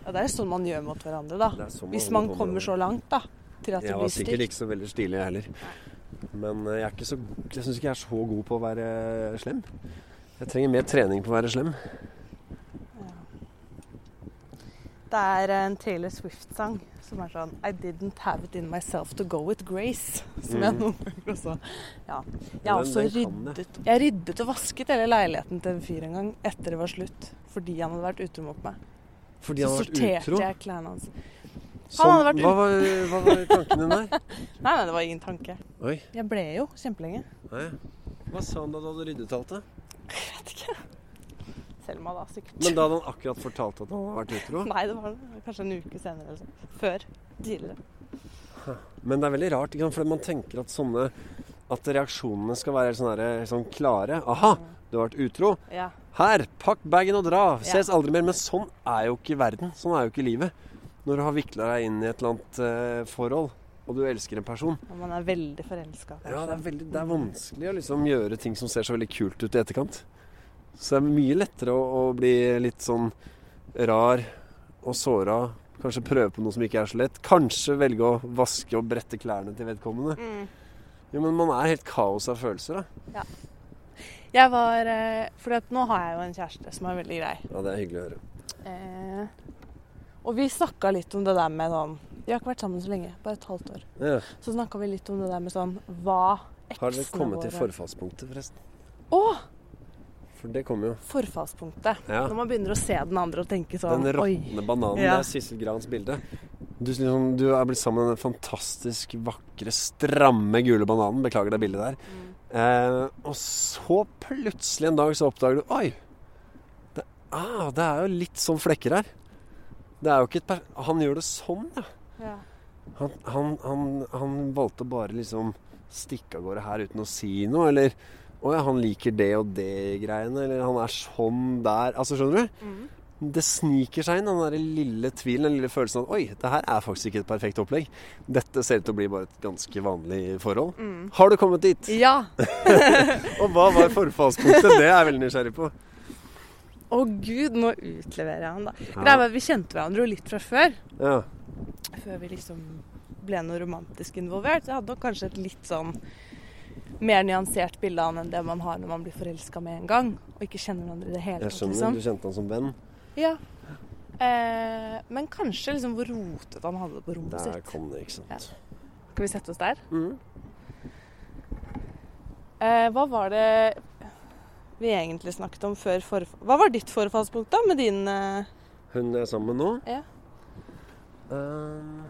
Ja, 0.04 0.12
det 0.16 0.24
er 0.24 0.32
sånn 0.32 0.50
man 0.50 0.66
gjør 0.68 0.82
mot 0.84 1.04
hverandre, 1.06 1.38
da. 1.40 1.68
sånn 1.72 1.92
Hvis 1.94 2.10
man 2.12 2.28
kommer 2.34 2.60
så 2.64 2.76
langt, 2.76 3.06
da. 3.12 3.22
Til 3.64 3.76
at 3.76 3.84
det 3.84 3.92
Jeg 3.92 4.00
var 4.00 4.12
sikkert 4.12 4.34
stygt. 4.34 4.44
ikke 4.48 4.58
så 4.58 4.68
veldig 4.68 4.88
stilig, 4.90 5.16
jeg 5.16 5.24
heller. 5.28 5.48
Men 6.34 6.66
eh, 6.66 6.78
jeg 6.80 6.86
er 6.88 6.94
ikke 6.96 7.08
så 7.08 7.18
Jeg 7.54 7.64
syns 7.64 7.76
ikke 7.78 7.88
jeg 7.88 7.94
er 7.94 8.00
så 8.02 8.22
god 8.34 8.44
på 8.48 8.56
å 8.58 8.62
være 8.64 8.86
slem. 9.40 9.62
Jeg 10.40 10.48
trenger 10.52 10.72
mer 10.72 10.86
trening 10.88 11.24
på 11.24 11.32
å 11.32 11.36
være 11.38 11.52
slem. 11.52 11.72
Det 15.10 15.18
er 15.18 15.50
en 15.64 15.76
Taylor 15.76 16.12
Swift-sang 16.14 16.76
som 17.02 17.18
er 17.24 17.32
sånn 17.32 17.50
I 17.66 17.72
didn't 17.74 18.18
have 18.22 18.44
it 18.46 18.54
in 18.54 18.68
myself 18.70 19.14
to 19.18 19.24
go 19.24 19.40
with 19.42 19.64
grace. 19.66 20.22
Som 20.46 20.62
jeg 20.62 20.74
Mhm. 20.74 20.78
noen 20.78 20.94
ganger 21.02 21.32
også 21.34 21.58
Ja. 22.06 22.20
Jeg 22.64 22.70
har 22.72 22.80
også 22.84 23.02
jeg. 23.02 23.12
ryddet 23.16 23.80
Jeg 23.86 24.00
ryddet 24.04 24.40
og 24.40 24.46
vasket 24.52 24.86
hele 24.88 25.08
leiligheten 25.10 25.60
til 25.60 25.72
en 25.72 25.80
fyr 25.80 26.02
en 26.04 26.12
gang 26.14 26.30
etter 26.44 26.70
det 26.70 26.78
var 26.78 26.86
slutt. 26.86 27.30
Fordi 27.50 27.80
han 27.80 27.90
hadde 27.90 28.04
vært 28.14 28.24
utro 28.28 28.42
mot 28.44 28.62
meg. 28.64 28.74
Fordi 29.42 29.62
han 29.62 29.70
hadde 29.70 29.84
vært 29.84 29.96
sorterte 29.96 30.22
utro. 30.28 30.38
jeg 30.40 30.58
klærne 30.60 30.86
hans. 30.86 31.10
Sånn, 31.90 32.06
hadde 32.12 32.28
vært 32.30 32.42
hva, 32.44 32.54
var, 32.54 32.70
hva 33.10 33.20
var 33.24 33.44
tanken 33.50 33.78
din 33.80 33.88
der? 33.88 34.20
Nei, 34.62 34.76
nei, 34.76 34.84
det 34.86 34.92
var 34.94 35.00
ingen 35.00 35.20
tanke. 35.20 35.56
Oi. 35.82 36.00
Jeg 36.14 36.28
ble 36.28 36.44
jo 36.54 36.68
kjempelenge. 36.76 37.24
Nei. 37.50 37.66
Hva 38.30 38.42
sa 38.46 38.60
han 38.60 38.70
da 38.70 38.78
du 38.78 38.86
hadde 38.92 39.06
ryddet 39.10 39.32
alt 39.32 39.48
det? 39.48 39.62
Jeg 40.06 40.30
vet 40.36 40.54
ikke. 40.54 40.76
Selma, 41.86 42.14
da, 42.16 42.26
sikkert. 42.34 42.58
Men 42.64 42.76
da 42.76 42.86
hadde 42.86 42.98
han 42.98 43.14
akkurat 43.14 43.42
fortalt 43.44 43.82
at 43.84 43.92
han 43.92 44.04
hadde 44.04 44.18
vært 44.20 44.34
utro? 44.38 44.64
Nei, 44.74 44.84
det 44.90 44.96
var 44.98 45.16
kanskje 45.46 45.66
en 45.66 45.72
uke 45.78 46.02
senere 46.02 46.26
eller 46.26 46.40
sånn. 46.40 46.74
Før. 46.82 47.06
Tidligere. 47.40 48.76
Men 49.08 49.22
det 49.22 49.28
er 49.28 49.34
veldig 49.36 49.50
rart, 49.54 49.78
for 49.94 50.08
man 50.10 50.20
tenker 50.20 50.60
at 50.60 50.68
sånne 50.72 51.06
At 51.72 51.86
reaksjonene 51.88 52.56
skal 52.58 52.74
være 52.76 52.96
sånn, 52.98 53.12
der, 53.16 53.44
sånn 53.48 53.64
klare. 53.72 54.18
Aha, 54.28 54.56
du 54.90 54.98
har 54.98 55.06
vært 55.08 55.20
utro. 55.22 55.54
Ja. 55.72 55.88
Her, 56.18 56.44
pakk 56.60 56.82
bagen 56.82 57.20
og 57.20 57.28
dra. 57.28 57.44
Ja. 57.60 57.76
Ses 57.76 57.92
aldri 57.94 58.12
mer. 58.12 58.26
Men 58.26 58.36
sånn 58.36 58.66
er 58.82 59.06
jo 59.06 59.16
ikke 59.20 59.38
verden. 59.40 59.70
Sånn 59.78 59.94
er 59.94 60.08
jo 60.08 60.12
ikke 60.12 60.26
livet. 60.26 60.66
Når 61.06 61.16
du 61.16 61.24
har 61.24 61.36
vikla 61.36 61.68
deg 61.72 61.86
inn 61.86 62.02
i 62.02 62.08
et 62.10 62.18
eller 62.20 62.34
annet 62.34 62.60
eh, 62.66 63.04
forhold, 63.08 63.54
og 63.86 63.96
du 63.96 64.02
elsker 64.06 64.38
en 64.38 64.46
person. 64.46 64.76
Og 64.90 64.98
man 64.98 65.14
er 65.16 65.24
veldig 65.26 65.64
forelska. 65.66 66.18
Ja, 66.26 66.42
det 66.46 66.56
er, 66.58 66.64
veldig, 66.66 66.88
det 66.92 67.00
er 67.00 67.08
vanskelig 67.08 67.70
å 67.70 67.76
liksom 67.78 68.04
gjøre 68.06 68.38
ting 68.42 68.58
som 68.58 68.70
ser 68.70 68.86
så 68.86 68.94
veldig 68.94 69.08
kult 69.14 69.46
ut 69.46 69.56
i 69.56 69.62
etterkant. 69.62 70.02
Så 70.80 70.96
det 70.96 71.00
er 71.02 71.10
mye 71.12 71.36
lettere 71.36 71.74
å, 71.76 71.80
å 72.00 72.04
bli 72.16 72.32
litt 72.64 72.80
sånn 72.80 73.10
rar 73.90 74.22
og 74.80 74.96
såra. 74.96 75.42
Kanskje 75.80 76.04
prøve 76.04 76.32
på 76.32 76.44
noe 76.44 76.54
som 76.56 76.64
ikke 76.64 76.80
er 76.82 76.88
så 76.90 77.00
lett. 77.00 77.20
Kanskje 77.24 77.76
velge 77.80 78.06
å 78.06 78.32
vaske 78.40 78.78
og 78.78 78.88
brette 78.88 79.20
klærne 79.20 79.52
til 79.56 79.68
vedkommende. 79.68 80.16
Mm. 80.16 80.48
Jo, 81.10 81.22
men 81.24 81.36
man 81.36 81.52
er 81.58 81.74
helt 81.74 81.84
kaos 81.86 82.28
av 82.30 82.40
følelser, 82.40 82.80
da. 82.80 83.20
Ja. 83.20 83.24
Jeg 84.30 84.50
var 84.52 84.86
eh, 84.86 85.28
For 85.42 85.72
nå 85.74 85.84
har 85.90 86.04
jeg 86.04 86.12
jo 86.14 86.20
en 86.22 86.36
kjæreste 86.36 86.74
som 86.76 86.86
er 86.86 87.00
veldig 87.00 87.16
grei. 87.18 87.32
Ja, 87.50 87.62
det 87.66 87.72
er 87.72 87.80
hyggelig 87.80 88.00
å 88.00 88.04
høre. 88.04 88.20
Eh, 88.70 89.56
og 90.20 90.36
vi 90.36 90.46
snakka 90.52 90.92
litt 90.94 91.14
om 91.16 91.24
det 91.24 91.32
der 91.32 91.48
med 91.48 91.72
sånn 91.72 91.94
Vi 92.26 92.32
har 92.34 92.42
ikke 92.42 92.50
vært 92.50 92.62
sammen 92.62 92.82
så 92.84 92.92
lenge, 92.92 93.14
bare 93.24 93.38
et 93.40 93.46
halvt 93.50 93.72
år. 93.74 93.86
Ja. 93.98 94.18
Så 94.44 94.54
snakka 94.54 94.80
vi 94.82 94.90
litt 94.92 95.08
om 95.10 95.22
det 95.22 95.30
der 95.32 95.42
med 95.42 95.54
sånn 95.54 95.78
hva 96.04 96.22
eksene 96.68 96.84
Har 96.84 96.94
dere 96.94 97.16
kommet 97.16 97.42
til 97.46 97.56
forfallspunktet, 97.56 98.28
forresten? 98.30 98.68
Å! 99.10 99.22
For 100.40 100.52
det 100.52 100.62
kommer 100.64 100.92
jo. 100.92 100.94
Forfallspunktet. 101.10 102.06
Ja. 102.08 102.22
Når 102.24 102.36
man 102.38 102.48
begynner 102.48 102.72
å 102.72 102.78
se 102.78 102.96
den 102.96 103.18
andre 103.20 103.44
og 103.44 103.50
tenke 103.50 103.80
sånn 103.80 104.06
Den 104.06 104.16
råtne 104.16 104.64
bananen. 104.64 105.02
Ja. 105.02 105.18
Det 105.18 105.26
er 105.26 105.28
Sissel 105.28 105.60
Grans 105.60 105.88
bilde. 105.90 106.16
Du, 106.80 106.88
liksom, 106.88 107.26
du 107.36 107.50
er 107.52 107.66
blitt 107.68 107.80
sammen 107.80 108.06
med 108.06 108.14
den 108.14 108.22
fantastisk 108.22 109.18
vakre, 109.26 109.74
stramme, 109.74 110.62
gule 110.64 110.88
bananen. 110.88 111.20
Beklager 111.26 111.52
det 111.52 111.60
bildet 111.60 111.90
der. 111.90 111.98
Mm. 112.00 112.28
Eh, 112.50 113.00
og 113.28 113.36
så 113.38 114.02
plutselig 114.24 114.88
en 114.88 114.98
dag 114.98 115.12
så 115.14 115.28
oppdager 115.30 115.60
du 115.60 115.74
Oi! 115.76 115.92
Det, 116.96 117.04
ah, 117.36 117.68
det 117.70 117.84
er 117.84 118.00
jo 118.02 118.20
litt 118.24 118.40
sånn 118.42 118.58
flekker 118.58 118.96
her. 118.96 119.10
Det 120.00 120.10
er 120.10 120.22
jo 120.22 120.30
ikke 120.30 120.40
et 120.40 120.48
per 120.48 120.62
Han 120.88 121.02
gjør 121.04 121.20
det 121.20 121.26
sånn, 121.26 121.68
ja. 121.76 121.84
Ja. 122.20 122.36
Han, 122.98 123.12
han, 123.28 123.52
han, 123.62 123.84
han 124.12 124.38
valgte 124.56 124.88
bare 124.88 125.14
liksom 125.14 125.52
stikke 125.92 126.40
av 126.40 126.46
gårde 126.46 126.64
her 126.64 126.82
uten 126.86 127.04
å 127.04 127.08
si 127.08 127.44
noe, 127.50 127.68
eller 127.70 127.94
Å 128.40 128.54
ja, 128.54 128.62
han 128.64 128.80
liker 128.80 129.12
det 129.12 129.34
og 129.36 129.52
det 129.56 130.00
greiene, 130.00 130.46
eller 130.46 130.64
han 130.64 130.78
er 130.80 130.92
sånn 130.94 131.60
der 131.64 131.98
Altså, 132.00 132.16
skjønner 132.16 132.46
du? 132.46 132.64
Mm. 132.64 132.80
Det 133.20 133.42
sniker 133.44 134.06
seg 134.06 134.22
inn, 134.22 134.30
den 134.30 134.38
der 134.40 134.54
lille 134.56 135.10
tvilen, 135.12 135.44
den 135.44 135.58
lille 135.58 135.68
følelsen 135.68 136.06
av 136.06 136.14
oi, 136.16 136.22
det 136.40 136.52
her 136.54 136.64
er 136.64 136.84
faktisk 136.84 137.10
ikke 137.10 137.20
et 137.20 137.28
perfekt 137.28 137.60
opplegg. 137.60 137.90
Dette 138.24 138.64
ser 138.64 138.80
ut 138.80 138.86
til 138.86 138.94
å 138.94 138.96
bli 138.96 139.08
bare 139.12 139.28
et 139.28 139.42
ganske 139.44 139.82
vanlig 139.84 140.22
forhold. 140.40 140.80
Mm. 140.80 141.10
Har 141.18 141.28
du 141.28 141.36
kommet 141.42 141.66
dit? 141.66 141.90
Ja! 142.00 142.14
Og 143.42 143.52
hva 143.52 143.68
var 143.76 143.92
forfallspunktet? 143.92 144.70
Det 144.72 144.86
er 144.86 144.94
jeg 144.94 145.10
veldig 145.10 145.22
nysgjerrig 145.26 145.52
på. 145.58 145.68
Å 146.90 147.02
gud, 147.04 147.60
nå 147.60 147.74
utleverer 147.76 148.46
jeg 148.46 148.54
han, 148.56 148.70
da. 148.70 148.88
Ja. 148.96 149.18
var 149.20 149.36
Vi 149.36 149.44
kjente 149.44 149.76
hverandre 149.76 150.02
jo 150.02 150.08
litt 150.14 150.32
fra 150.32 150.40
før. 150.42 150.72
Ja. 150.96 151.18
Før 152.00 152.24
vi 152.24 152.32
liksom 152.32 152.64
ble 153.28 153.44
noe 153.44 153.60
romantisk 153.60 154.16
involvert. 154.18 154.64
Så 154.64 154.72
jeg 154.72 154.80
hadde 154.80 154.94
nok 154.94 155.04
kanskje 155.04 155.28
et 155.28 155.38
litt 155.44 155.68
sånn 155.68 155.92
mer 157.00 157.24
nyansert 157.24 157.78
bilde 157.80 158.02
av 158.02 158.12
han 158.12 158.24
enn 158.24 158.32
det 158.32 158.42
man 158.44 158.60
har 158.64 158.78
når 158.80 158.90
man 158.92 159.04
blir 159.06 159.16
forelska 159.16 159.62
med 159.64 159.82
en 159.82 159.86
gang. 159.90 160.10
Og 160.36 160.44
ikke 160.46 160.60
kjenner 160.60 160.88
hverandre 160.88 161.08
i 161.10 161.16
det 161.16 161.22
hele 161.24 161.40
Jeg 161.40 161.50
tatt. 161.50 161.58
skjønner. 161.58 161.74
Liksom. 161.76 161.94
Du 161.94 162.06
kjente 162.08 162.28
han 162.28 162.36
som 162.36 162.48
venn. 162.50 162.72
Ja. 163.20 163.34
Eh, 164.20 164.96
men 165.08 165.28
kanskje 165.32 165.76
liksom 165.76 165.94
hvor 165.96 166.10
rotete 166.12 166.60
han 166.66 166.76
hadde 166.76 166.98
det 166.98 167.04
på 167.06 167.14
rommet 167.16 167.38
Der 167.38 167.54
sitt. 167.60 167.70
kom 167.70 167.88
det, 167.92 168.02
ikke 168.04 168.18
sant. 168.18 168.50
Skal 169.12 169.24
vi 169.24 169.30
sette 169.32 169.54
oss 169.54 169.60
der? 169.60 169.80
Mm. 169.90 170.18
Eh, 172.60 172.88
hva 172.92 173.06
var 173.08 173.32
det 173.32 173.78
vi 174.80 174.92
egentlig 174.92 175.32
snakket 175.36 175.64
om 175.68 175.76
før 175.76 176.00
forfall... 176.04 176.40
Hva 176.44 176.56
var 176.60 176.72
ditt 176.72 176.92
forfallspunkt, 176.92 177.50
da, 177.52 177.60
med 177.68 177.80
din 177.80 178.06
eh, 178.08 178.48
Hun 178.92 179.14
jeg 179.14 179.24
er 179.24 179.30
sammen 179.30 179.54
med 179.54 179.60
nå? 179.60 179.70
Ja. 179.88 180.02
Uh... 181.30 182.08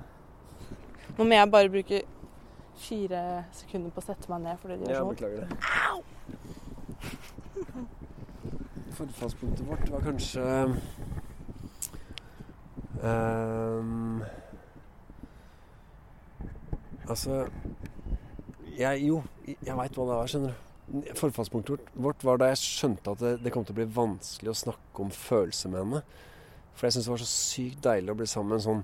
Nå 1.18 1.26
må 1.26 1.36
jeg 1.36 1.50
bare 1.52 1.70
bruke 1.70 2.02
fire 2.80 3.20
sekunder 3.56 3.90
på 3.94 4.00
å 4.02 4.06
sette 4.08 4.30
meg 4.32 4.40
ned 4.46 4.56
fordi 4.62 4.74
det 4.80 4.86
gjør 4.88 4.94
ja, 4.94 5.00
så 5.00 5.04
vondt. 5.08 5.20
beklager 5.20 5.40
det. 5.44 5.50
Forfallspunktet 9.00 9.64
vårt 9.68 9.86
var 9.92 10.00
kanskje 10.04 10.42
um, 13.02 14.22
Altså 17.08 17.46
jeg, 18.76 19.04
Jo, 19.06 19.22
jeg 19.48 19.76
veit 19.76 19.96
hva 19.96 20.04
det 20.08 20.16
var, 20.16 20.28
skjønner 20.30 20.52
du. 20.52 20.56
Forfallspunktet 21.18 21.92
vårt 22.02 22.24
var 22.26 22.40
da 22.40 22.50
jeg 22.50 22.62
skjønte 22.64 23.12
at 23.14 23.22
det, 23.22 23.32
det 23.44 23.52
kom 23.54 23.64
til 23.66 23.74
å 23.76 23.80
bli 23.80 23.88
vanskelig 23.94 24.50
å 24.52 24.60
snakke 24.64 25.04
om 25.04 25.10
følelser 25.14 25.72
med 25.72 25.84
henne. 25.84 26.00
For 26.74 26.86
jeg 26.86 26.96
syntes 26.96 27.08
det 27.08 27.14
var 27.14 27.22
så 27.22 27.30
sykt 27.30 27.82
deilig 27.84 28.12
å 28.14 28.18
bli 28.18 28.28
sammen 28.30 28.54
med 28.54 28.58
en 28.60 28.66
sånn, 28.66 28.82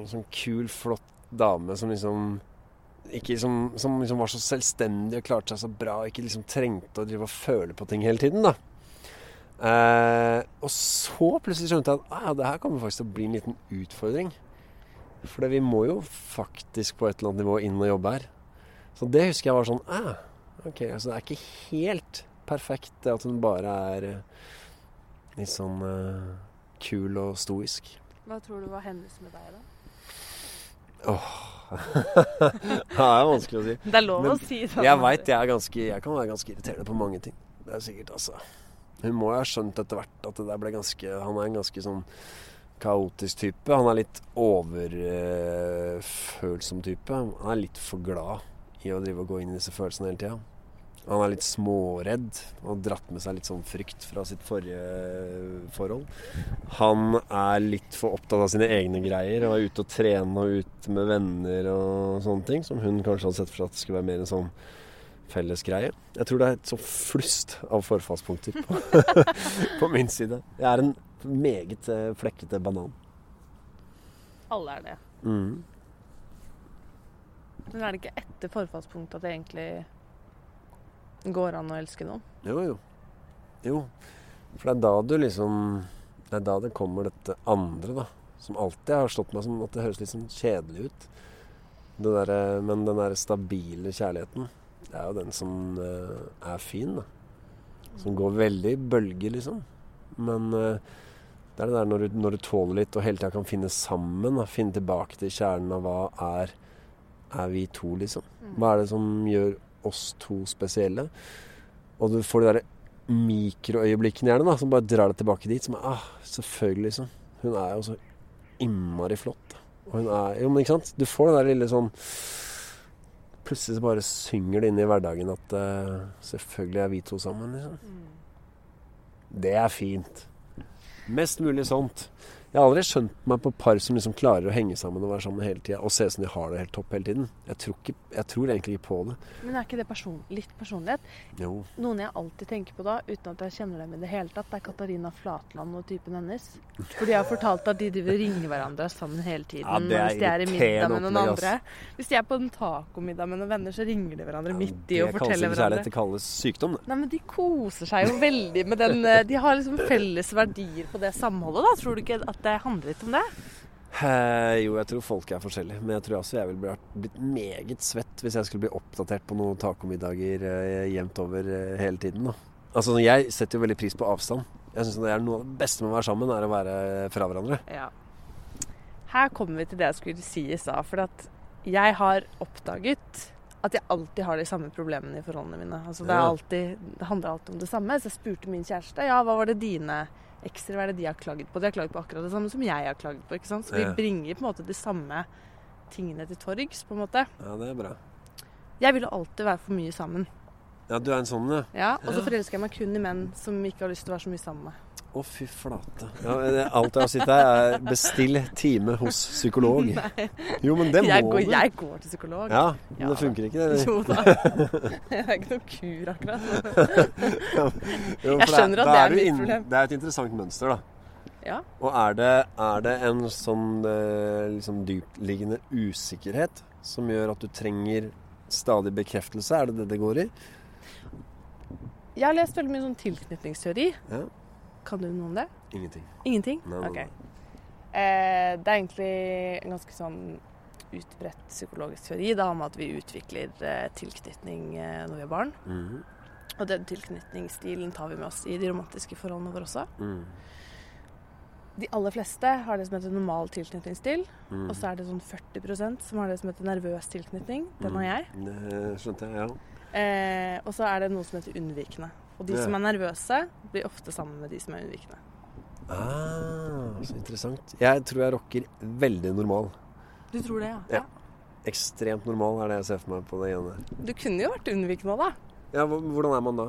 en 0.00 0.10
sånn 0.10 0.26
kul, 0.34 0.66
flott 0.72 1.06
dame 1.30 1.76
som 1.78 1.92
liksom 1.92 2.40
ikke 3.16 3.34
liksom, 3.34 3.56
som 3.80 3.98
liksom 4.00 4.20
var 4.22 4.30
så 4.32 4.40
selvstendig 4.42 5.20
og 5.20 5.26
klarte 5.26 5.54
seg 5.54 5.64
så 5.64 5.70
bra 5.82 6.00
og 6.00 6.10
ikke 6.10 6.24
liksom 6.24 6.44
trengte 6.48 7.02
å 7.02 7.08
drive 7.08 7.26
og 7.26 7.32
føle 7.32 7.76
på 7.76 7.86
ting 7.90 8.04
hele 8.06 8.22
tiden. 8.22 8.44
da. 8.46 8.54
Eh, 9.60 10.40
og 10.64 10.70
så 10.72 11.34
plutselig 11.44 11.68
skjønte 11.68 11.92
jeg 11.92 12.00
at 12.00 12.14
ah, 12.16 12.32
det 12.36 12.46
her 12.48 12.60
kommer 12.62 12.80
faktisk 12.80 13.02
til 13.02 13.10
å 13.10 13.14
bli 13.18 13.26
en 13.28 13.36
liten 13.36 13.58
utfordring. 13.76 14.32
For 15.28 15.44
vi 15.52 15.60
må 15.60 15.84
jo 15.88 15.98
faktisk 16.06 16.96
på 17.00 17.10
et 17.10 17.20
eller 17.20 17.34
annet 17.34 17.44
nivå 17.44 17.58
inn 17.66 17.80
og 17.80 17.90
jobbe 17.90 18.14
her. 18.16 18.26
Så 18.96 19.08
det 19.08 19.26
husker 19.28 19.50
jeg 19.50 19.56
var 19.58 19.68
sånn 19.68 19.84
ah, 19.88 20.14
Ok, 20.60 20.82
altså 20.92 21.08
det 21.08 21.14
er 21.16 21.22
ikke 21.24 21.44
helt 21.70 22.22
perfekt 22.48 22.92
det 23.04 23.12
at 23.14 23.24
hun 23.24 23.38
bare 23.40 23.74
er 23.94 24.06
eh, 24.10 24.48
litt 25.38 25.48
sånn 25.48 25.80
eh, 25.86 26.32
kul 26.84 27.16
og 27.20 27.38
stoisk. 27.40 27.88
Hva 28.28 28.40
tror 28.44 28.64
du 28.64 28.68
var 28.72 28.84
hennes 28.84 29.14
med 29.24 29.32
deg, 29.32 29.54
da? 29.54 29.79
det 31.70 32.98
er 32.98 33.28
vanskelig 33.30 33.60
å 33.60 33.62
si. 33.66 33.74
Det 33.84 33.98
er 34.00 34.04
lov 34.04 34.24
Men 34.24 34.32
å 34.34 34.38
si 34.40 34.58
sånn. 34.66 34.84
Jeg 34.84 34.98
veit 35.00 35.28
jeg 35.30 35.38
Jeg 35.86 36.02
kan 36.02 36.12
være 36.16 36.30
ganske 36.32 36.52
irriterende 36.52 36.86
på 36.88 36.94
mange 36.98 37.18
ting. 37.22 37.36
Det 37.66 37.72
er 37.76 37.80
sikkert, 37.84 38.10
altså. 38.16 38.32
Hun 39.00 39.14
må 39.16 39.26
jo 39.32 39.38
ha 39.38 39.44
skjønt 39.48 39.78
etter 39.80 39.96
hvert 40.00 40.18
at 40.28 40.36
det 40.36 40.46
der 40.50 40.58
ble 40.60 40.70
ganske 40.74 41.06
Han 41.24 41.36
er 41.38 41.44
en 41.48 41.58
ganske 41.60 41.80
sånn 41.86 42.02
kaotisk 42.80 43.34
type. 43.44 43.70
Han 43.72 43.88
er 43.92 43.96
litt 44.02 44.16
overfølsom 44.40 46.78
type. 46.84 47.12
Han 47.14 47.50
er 47.52 47.56
litt 47.62 47.78
for 47.80 47.98
glad 48.04 48.36
i 48.84 48.88
å 48.94 49.02
drive 49.02 49.20
og 49.22 49.28
gå 49.30 49.36
inn 49.42 49.52
i 49.52 49.58
disse 49.58 49.72
følelsene 49.74 50.08
hele 50.10 50.20
tida. 50.20 50.38
Han 51.06 51.22
er 51.24 51.32
litt 51.32 51.44
småredd 51.44 52.28
og 52.60 52.66
har 52.68 52.82
dratt 52.84 53.08
med 53.10 53.22
seg 53.24 53.38
litt 53.38 53.48
sånn 53.48 53.62
frykt 53.66 54.04
fra 54.06 54.22
sitt 54.28 54.42
forrige 54.46 54.80
forhold. 55.74 56.04
Han 56.76 57.16
er 57.24 57.64
litt 57.64 57.96
for 57.96 58.18
opptatt 58.18 58.44
av 58.44 58.50
sine 58.52 58.68
egne 58.70 59.00
greier 59.02 59.46
og 59.48 59.56
er 59.56 59.70
ute 59.70 59.82
og 59.82 59.90
trene 59.90 60.44
og 60.44 60.60
ute 60.60 60.94
med 60.94 61.08
venner 61.10 61.70
og 61.72 62.20
sånne 62.26 62.46
ting, 62.50 62.66
som 62.66 62.82
hun 62.84 63.00
kanskje 63.06 63.30
hadde 63.30 63.40
sett 63.40 63.52
for 63.52 63.62
seg 63.62 63.70
at 63.70 63.76
det 63.78 63.82
skulle 63.82 64.00
være 64.00 64.10
mer 64.12 64.22
en 64.22 64.30
sånn 64.30 64.52
fellesgreie. 65.30 65.92
Jeg 66.16 66.28
tror 66.28 66.42
det 66.42 66.48
er 66.48 66.58
et 66.58 66.72
sånn 66.72 66.82
flust 66.84 67.56
av 67.70 67.84
forfallspunkter 67.86 68.60
på, 68.66 68.80
på 69.80 69.90
min 69.92 70.10
side. 70.12 70.42
Jeg 70.58 70.68
er 70.68 70.84
en 70.84 70.94
meget 71.24 71.88
eh, 71.92 72.10
flekkete 72.18 72.60
banan. 72.62 72.92
Alle 74.50 74.76
er 74.78 74.86
det. 74.88 74.96
Mm. 75.22 75.62
Men 77.70 77.82
er 77.82 77.92
det 77.94 78.00
ikke 78.00 78.18
etter 78.18 78.52
forfallspunktet 78.52 79.18
at 79.18 79.24
det 79.24 79.34
egentlig 79.36 79.68
går 81.24 81.58
an 81.58 81.72
å 81.72 81.78
elske 81.80 82.06
noen? 82.08 82.22
Jo, 82.46 82.62
jo. 82.64 82.76
Jo. 83.66 83.82
For 84.56 84.70
det 84.70 84.76
er 84.76 84.82
da 84.82 84.92
du 85.04 85.16
liksom 85.20 85.52
Det 86.30 86.38
er 86.38 86.46
da 86.46 86.56
det 86.64 86.72
kommer 86.76 87.10
dette 87.10 87.36
andre, 87.50 87.94
da. 88.02 88.06
Som 88.40 88.56
alltid 88.56 88.94
har 88.96 89.12
slått 89.12 89.34
meg 89.36 89.44
som 89.44 89.60
at 89.66 89.74
det 89.74 89.84
høres 89.84 90.00
litt 90.00 90.12
sånn 90.12 90.28
kjedelig 90.32 90.88
ut. 90.88 91.08
Det 92.00 92.12
der, 92.14 92.62
men 92.64 92.86
den 92.86 92.96
der 92.96 93.12
stabile 93.18 93.92
kjærligheten, 93.92 94.46
det 94.86 94.94
er 94.96 95.10
jo 95.10 95.16
den 95.18 95.34
som 95.36 95.50
eh, 95.82 96.22
er 96.48 96.62
fin, 96.62 96.94
da. 96.96 97.04
Som 98.00 98.16
går 98.16 98.38
veldig 98.38 98.72
i 98.72 98.78
bølger, 98.94 99.34
liksom. 99.34 99.58
Men 100.24 100.48
eh, 100.56 100.94
det 101.56 101.66
er 101.66 101.72
det 101.72 101.76
der 101.76 101.90
når 101.90 102.04
du, 102.06 102.16
når 102.22 102.36
du 102.36 102.44
tåler 102.46 102.78
litt 102.80 102.96
og 102.96 103.04
hele 103.04 103.20
tida 103.20 103.32
kan 103.34 103.44
finne 103.44 103.68
sammen. 103.74 104.38
Da. 104.40 104.46
Finne 104.48 104.72
tilbake 104.78 105.18
til 105.20 105.34
kjernen 105.34 105.74
av 105.76 105.84
hva 105.84 105.98
er, 106.40 106.54
er 107.42 107.52
vi 107.52 107.66
to, 107.76 107.92
liksom. 108.00 108.24
Hva 108.56 108.72
er 108.72 108.80
det 108.80 108.88
som 108.94 109.10
gjør 109.28 109.58
oss 109.86 110.10
to 110.22 110.42
spesielle? 110.48 111.06
Og 112.00 112.12
du 112.12 112.20
får 112.24 112.44
de 112.44 112.52
der 112.52 112.60
mikroøyeblikkene 113.10 114.30
gjerne, 114.30 114.46
da, 114.46 114.56
som 114.58 114.70
bare 114.72 114.86
drar 114.86 115.10
deg 115.10 115.20
tilbake 115.20 115.50
dit. 115.50 115.64
Som 115.66 115.76
er 115.78 115.88
ah, 115.92 116.06
selvfølgelig, 116.26 116.86
liksom. 116.88 117.10
Hun 117.42 117.56
er 117.56 117.74
jo 117.74 117.86
så 117.90 117.96
innmari 118.62 119.18
flott. 119.18 119.56
Og 119.88 119.96
hun 119.98 120.12
er 120.12 120.40
Jo, 120.42 120.50
men 120.52 120.62
ikke 120.62 120.76
sant? 120.76 120.94
Du 120.98 121.06
får 121.08 121.30
den 121.30 121.38
der 121.38 121.50
lille 121.50 121.68
sånn 121.70 121.90
Plutselig 123.48 123.78
så 123.78 123.82
bare 123.82 124.02
synger 124.06 124.62
det 124.62 124.68
inn 124.70 124.78
i 124.78 124.84
hverdagen 124.86 125.30
at 125.32 125.54
uh, 125.56 125.94
selvfølgelig 126.22 126.82
er 126.84 126.90
vi 126.92 127.00
to 127.02 127.16
sammen, 127.18 127.56
liksom. 127.56 127.96
Det 129.42 129.54
er 129.58 129.72
fint. 129.74 130.20
Mest 131.10 131.40
mulig 131.42 131.64
sånt. 131.66 132.04
Jeg 132.50 132.58
har 132.58 132.66
aldri 132.66 132.82
skjønt 132.82 133.26
meg 133.30 133.38
på 133.44 133.50
par 133.54 133.78
som 133.78 133.94
liksom 133.94 134.14
klarer 134.18 134.48
å 134.50 134.52
henge 134.54 134.74
sammen 134.74 135.04
og 135.06 135.12
være 135.12 135.22
sammen 135.22 135.44
hele 135.46 135.60
tida 135.62 135.76
og 135.86 135.92
se 135.94 136.08
som 136.10 136.24
de 136.24 136.30
har 136.32 136.48
det 136.50 136.64
helt 136.64 136.72
topp 136.74 136.96
hele 136.96 137.06
tiden. 137.06 137.28
Jeg 137.46 137.58
tror, 137.62 137.76
ikke, 137.78 137.92
jeg 138.16 138.26
tror 138.32 138.50
egentlig 138.50 138.72
ikke 138.74 138.86
på 138.88 138.96
det. 139.06 139.14
Men 139.44 139.58
er 139.60 139.68
ikke 139.68 139.78
det 139.78 139.86
person, 139.86 140.16
litt 140.34 140.56
personlighet? 140.58 141.12
Jo. 141.38 141.52
Noen 141.78 142.02
jeg 142.02 142.10
alltid 142.18 142.50
tenker 142.50 142.74
på 142.74 142.86
da, 142.88 142.96
uten 143.06 143.36
at 143.36 143.44
jeg 143.46 143.54
kjenner 143.60 143.84
dem 143.84 143.94
i 143.94 144.00
det 144.02 144.10
hele 144.10 144.34
tatt, 144.34 144.48
det 144.50 144.58
er 144.58 144.64
Katarina 144.66 145.12
Flatland 145.20 145.78
og 145.78 145.84
typen 145.92 146.16
hennes. 146.18 146.48
For 146.96 147.06
de 147.06 147.14
har 147.14 147.28
fortalt 147.28 147.70
at 147.70 147.78
de 147.84 147.92
driver 147.94 148.16
og 148.16 148.24
ringer 148.24 148.50
hverandre 148.50 148.88
er 148.88 148.94
sammen 148.96 149.22
hele 149.22 149.46
tiden. 149.46 149.70
Ja, 149.70 149.78
det 149.78 150.00
er 150.00 150.08
hvis 150.08 150.18
de 150.18 150.28
er 150.32 150.44
i 150.44 150.50
middag 150.50 150.90
med 150.96 151.06
noen 151.06 151.20
andre. 151.22 151.54
Hvis 152.00 152.10
de 152.10 152.18
er 152.18 152.26
på 152.26 152.40
en 152.40 152.50
tacomiddag 152.56 153.30
med 153.30 153.42
noen 153.44 153.52
venner, 153.54 153.78
så 153.78 153.86
ringer 153.86 154.18
de 154.18 154.26
hverandre 154.26 154.58
midt 154.58 154.96
i 154.96 155.00
og 155.04 155.14
forteller 155.14 155.54
hverandre. 155.54 155.84
det 155.86 155.94
kalles 155.94 156.26
sykdom, 156.42 156.74
det. 156.80 156.82
Nei, 156.90 156.98
men 157.04 157.14
de 157.14 157.22
koser 157.30 157.94
seg 157.94 158.10
jo 158.10 158.18
veldig 158.18 158.66
med 158.74 158.82
den 158.82 159.06
eh, 159.06 159.22
De 159.28 159.38
har 159.38 159.54
liksom 159.60 159.78
felles 159.86 160.34
verdier 160.34 160.90
på 160.90 160.98
det 160.98 161.14
samholdet, 161.14 161.62
da. 161.68 161.74
Tror 161.78 161.94
du 161.94 162.02
ikke 162.02 162.18
at 162.26 162.39
det 162.44 162.60
handler 162.64 162.92
litt 162.92 163.02
om 163.06 163.16
det? 163.16 163.24
Eh, 163.90 164.56
jo, 164.62 164.76
jeg 164.78 164.88
tror 164.92 165.02
folk 165.02 165.32
er 165.34 165.42
forskjellige. 165.42 165.82
Men 165.82 165.96
jeg 165.96 166.06
tror 166.06 166.20
også 166.20 166.38
jeg 166.38 166.50
ville 166.52 166.76
blitt, 166.94 167.18
meget 167.18 167.84
svett 167.84 168.22
hvis 168.22 168.38
jeg 168.38 168.48
skulle 168.48 168.66
bli 168.66 168.72
oppdatert 168.78 169.26
på 169.26 169.36
noen 169.38 169.58
tacomiddager 169.60 170.46
eh, 170.46 170.92
jevnt 170.94 171.18
over 171.22 171.50
eh, 171.56 171.74
hele 171.80 172.00
tiden. 172.00 172.30
Da. 172.30 172.36
Altså, 172.70 172.96
jeg 173.02 173.32
setter 173.34 173.58
jo 173.58 173.64
veldig 173.64 173.78
pris 173.80 173.98
på 173.98 174.06
avstand. 174.06 174.46
Jeg 174.76 174.86
synes 174.86 175.00
det 175.02 175.10
er 175.10 175.24
noe 175.24 175.40
av 175.40 175.48
det 175.48 175.58
beste 175.64 175.82
med 175.82 175.90
å 175.90 175.96
være 175.96 176.06
sammen, 176.06 176.30
er 176.30 176.46
å 176.46 176.52
være 176.52 176.76
fra 177.10 177.26
hverandre. 177.26 177.58
Ja. 177.74 177.88
Her 179.10 179.34
kommer 179.34 179.58
vi 179.58 179.66
til 179.72 179.80
det 179.80 179.88
jeg 179.88 179.98
skulle 179.98 180.22
si 180.22 180.46
i 180.54 180.58
stad. 180.60 180.86
For 180.86 181.02
at 181.08 181.26
jeg 181.66 181.96
har 181.98 182.28
oppdaget 182.40 183.24
at 183.60 183.74
jeg 183.76 183.84
alltid 183.92 184.24
har 184.24 184.38
de 184.40 184.46
samme 184.48 184.70
problemene 184.72 185.20
i 185.20 185.24
forholdene 185.24 185.58
mine. 185.60 185.82
Altså 185.90 186.06
det, 186.08 186.14
er 186.14 186.28
alltid, 186.30 186.84
det 187.00 187.08
handler 187.10 187.34
alltid 187.34 187.54
om 187.54 187.60
det 187.60 187.68
samme. 187.68 187.98
Så 187.98 188.08
jeg 188.08 188.16
spurte 188.16 188.52
min 188.52 188.64
kjæreste 188.64 189.08
ja, 189.10 189.18
hva 189.26 189.34
var 189.36 189.50
det 189.50 189.58
dine 189.60 190.04
ekser, 190.44 190.74
hva 190.74 190.82
er 190.84 190.92
det 190.92 190.96
de 191.00 191.06
har 191.06 191.14
klaget 191.14 191.48
på? 191.52 191.60
De 191.60 191.66
har 191.68 191.72
klaget 191.74 191.92
på 191.92 192.00
akkurat 192.02 192.24
det 192.24 192.32
samme 192.32 192.50
som 192.50 192.62
jeg 192.62 192.86
har 192.86 192.94
klaget 192.94 193.22
på. 193.28 193.34
ikke 193.34 193.46
sant? 193.46 193.66
Så 193.66 193.74
vi 193.76 193.82
Ja. 193.82 193.92
bringer 193.94 194.34
på 194.34 194.44
en 194.44 194.48
måte 194.52 194.66
de 194.66 194.72
samme 194.74 195.24
tingene 195.90 196.26
til 196.26 196.36
torgs, 196.36 196.84
på 196.84 196.92
en 196.94 197.00
måte. 197.06 197.26
Ja, 197.40 197.56
det 197.56 197.68
er 197.70 197.74
bra. 197.74 197.96
Jeg 198.80 198.94
vil 198.94 199.02
jo 199.02 199.08
alltid 199.12 199.44
være 199.44 199.58
for 199.58 199.72
mye 199.72 199.92
sammen. 199.92 200.26
Ja, 200.88 200.98
du 200.98 201.10
er 201.12 201.18
en 201.18 201.24
sånn, 201.26 201.48
ja. 201.50 201.64
Ja, 201.74 201.92
Og 202.08 202.14
så 202.14 202.22
forelsker 202.24 202.52
jeg 202.52 202.60
meg 202.60 202.70
kun 202.72 202.96
i 202.96 202.98
menn 202.98 203.32
som 203.34 203.62
ikke 203.64 203.80
har 203.80 203.88
lyst 203.90 204.04
til 204.06 204.12
å 204.12 204.16
være 204.16 204.24
så 204.26 204.30
mye 204.30 204.38
sammen 204.42 204.64
med. 204.64 204.72
Å, 205.10 205.22
fy 205.26 205.42
flate. 205.50 206.06
Ja, 206.22 206.34
alt 206.78 206.94
jeg 206.94 207.02
har 207.02 207.08
sittet 207.10 207.30
her, 207.34 207.72
er 207.74 207.80
bestill 207.82 208.36
time 208.54 208.94
hos 209.00 209.16
psykolog. 209.32 209.88
Jo, 210.66 210.76
men 210.78 210.92
det 210.94 211.02
må 211.02 211.08
Jeg 211.10 211.24
går, 211.26 211.40
du. 211.40 211.50
jeg 211.50 211.72
går 211.80 211.96
til 212.04 212.12
psykolog. 212.12 212.52
Ja, 212.54 212.62
men 212.92 213.00
Ja, 213.02 213.08
det 213.10 213.18
funker 213.18 213.48
ikke, 213.48 213.66
det. 213.72 213.80
Jo 213.88 213.96
da. 214.06 214.22
Det 215.10 215.18
er 215.24 215.32
ikke 215.34 215.50
noe 215.56 215.64
kur, 215.74 216.12
akkurat. 216.14 216.40
Jo, 218.22 218.36
Jeg 218.38 218.48
skjønner 218.52 218.84
at 218.84 218.92
det 218.92 219.00
er 219.00 219.02
er 219.02 219.16
mitt 219.18 219.34
problem. 219.40 219.66
Det 219.72 219.80
er 219.80 219.90
et 219.90 219.96
interessant 219.98 220.38
mønster, 220.44 220.76
da. 220.76 220.78
Ja. 221.50 221.58
Og 221.80 221.90
er 222.04 222.16
det, 222.20 222.30
er 222.70 222.86
det 222.86 222.94
en 223.10 223.22
sånn 223.32 223.68
eh, 223.88 224.46
liksom 224.54 224.82
dyptliggende 224.88 225.58
usikkerhet 225.72 226.62
som 226.86 227.08
gjør 227.10 227.32
at 227.34 227.42
du 227.42 227.48
trenger 227.50 228.10
stadig 228.52 228.92
bekreftelse? 228.94 229.56
Er 229.58 229.70
det 229.72 229.80
det 229.82 229.88
det 229.94 229.98
går 230.02 230.22
i? 230.22 230.30
Jeg 232.18 232.26
har 232.28 232.36
lest 232.36 232.58
veldig 232.58 232.72
mye 232.76 232.84
sånn 232.84 232.98
tilknytningsteori. 233.00 233.88
Ja. 234.12 234.22
Kan 234.90 235.02
du 235.02 235.08
noe 235.14 235.30
om 235.30 235.36
det? 235.38 235.46
Ingenting. 235.76 236.06
Ingenting? 236.26 236.62
Nei, 236.66 236.80
nei, 236.82 237.04
nei. 237.04 237.28
Eh, 237.90 238.54
det 238.58 238.70
er 238.70 238.76
egentlig 238.76 239.10
en 239.62 239.74
ganske 239.76 239.94
sånn 239.94 240.20
utbredt 240.90 241.42
psykologisk 241.48 242.08
teori 242.10 242.32
da, 242.38 242.48
om 242.50 242.64
at 242.66 242.74
vi 242.78 242.90
utvikler 242.98 243.52
eh, 243.62 243.86
tilknytning 243.98 244.72
eh, 244.78 245.04
når 245.06 245.20
vi 245.20 245.26
er 245.26 245.30
barn. 245.30 245.54
Mhm. 245.66 246.00
Og 246.60 246.68
den 246.68 246.84
tilknytningsstilen 246.84 247.92
tar 247.96 248.10
vi 248.10 248.18
med 248.18 248.26
oss 248.26 248.42
i 248.44 248.58
de 248.60 248.68
romantiske 248.68 249.16
forholdene 249.16 249.52
våre 249.54 249.64
også. 249.64 249.86
Mm. 249.96 250.26
De 251.80 251.88
aller 251.96 252.12
fleste 252.12 252.50
har 252.66 252.76
det 252.76 252.84
som 252.88 252.98
heter 252.98 253.14
normal 253.14 253.48
tilknytningsstil. 253.54 254.26
Mm. 254.50 254.66
Og 254.66 254.74
så 254.76 254.90
er 254.90 254.98
det 254.98 255.06
sånn 255.08 255.22
40% 255.24 256.04
som 256.04 256.20
har 256.20 256.28
det 256.28 256.36
som 256.42 256.50
heter 256.50 256.68
nervøs 256.68 257.08
tilknytning. 257.14 257.64
Den 257.80 257.96
har 257.96 258.04
jeg. 258.04 258.26
Mm. 258.34 258.50
Det 258.50 258.90
skjønte 259.00 259.30
jeg, 259.30 259.46
ja. 259.46 259.78
Eh, 259.90 260.58
og 260.66 260.74
så 260.76 260.84
er 260.90 261.06
det 261.06 261.14
noe 261.14 261.24
som 261.24 261.40
heter 261.40 261.56
unnvikende. 261.56 262.10
Og 262.40 262.46
de 262.48 262.54
Ja. 262.56 262.62
som 262.64 262.74
er 262.74 262.78
nervøse, 262.92 263.48
blir 263.72 263.84
ofte 263.84 264.10
sammen 264.12 264.40
med 264.40 264.50
de 264.50 264.58
som 264.58 264.74
er 264.74 264.80
unnvikende. 264.86 265.18
Ah, 265.90 266.94
så 267.02 267.14
interessant. 267.16 267.74
Jeg 267.80 268.04
tror 268.08 268.22
jeg 268.24 268.32
rocker 268.36 268.66
veldig 268.80 269.32
normal. 269.36 269.70
Du 270.32 270.38
tror 270.40 270.60
det, 270.60 270.68
Ja. 270.70 270.80
ja. 271.00 271.04
Ekstremt 271.66 272.24
normal 272.24 272.62
er 272.64 272.68
det 272.68 272.76
jeg 272.78 272.84
ser 272.86 272.98
for 272.98 273.10
meg 273.16 273.26
på 273.28 273.40
det 273.42 273.50
igjen. 273.52 274.06
Du 274.06 274.12
kunne 274.14 274.40
jo 274.40 274.50
vært 274.50 274.70
unnvikende 274.72 275.18
da. 275.18 275.32
Ja, 275.74 275.84
hvordan 275.86 276.36
er 276.36 276.40
man 276.40 276.56
da? 276.56 276.68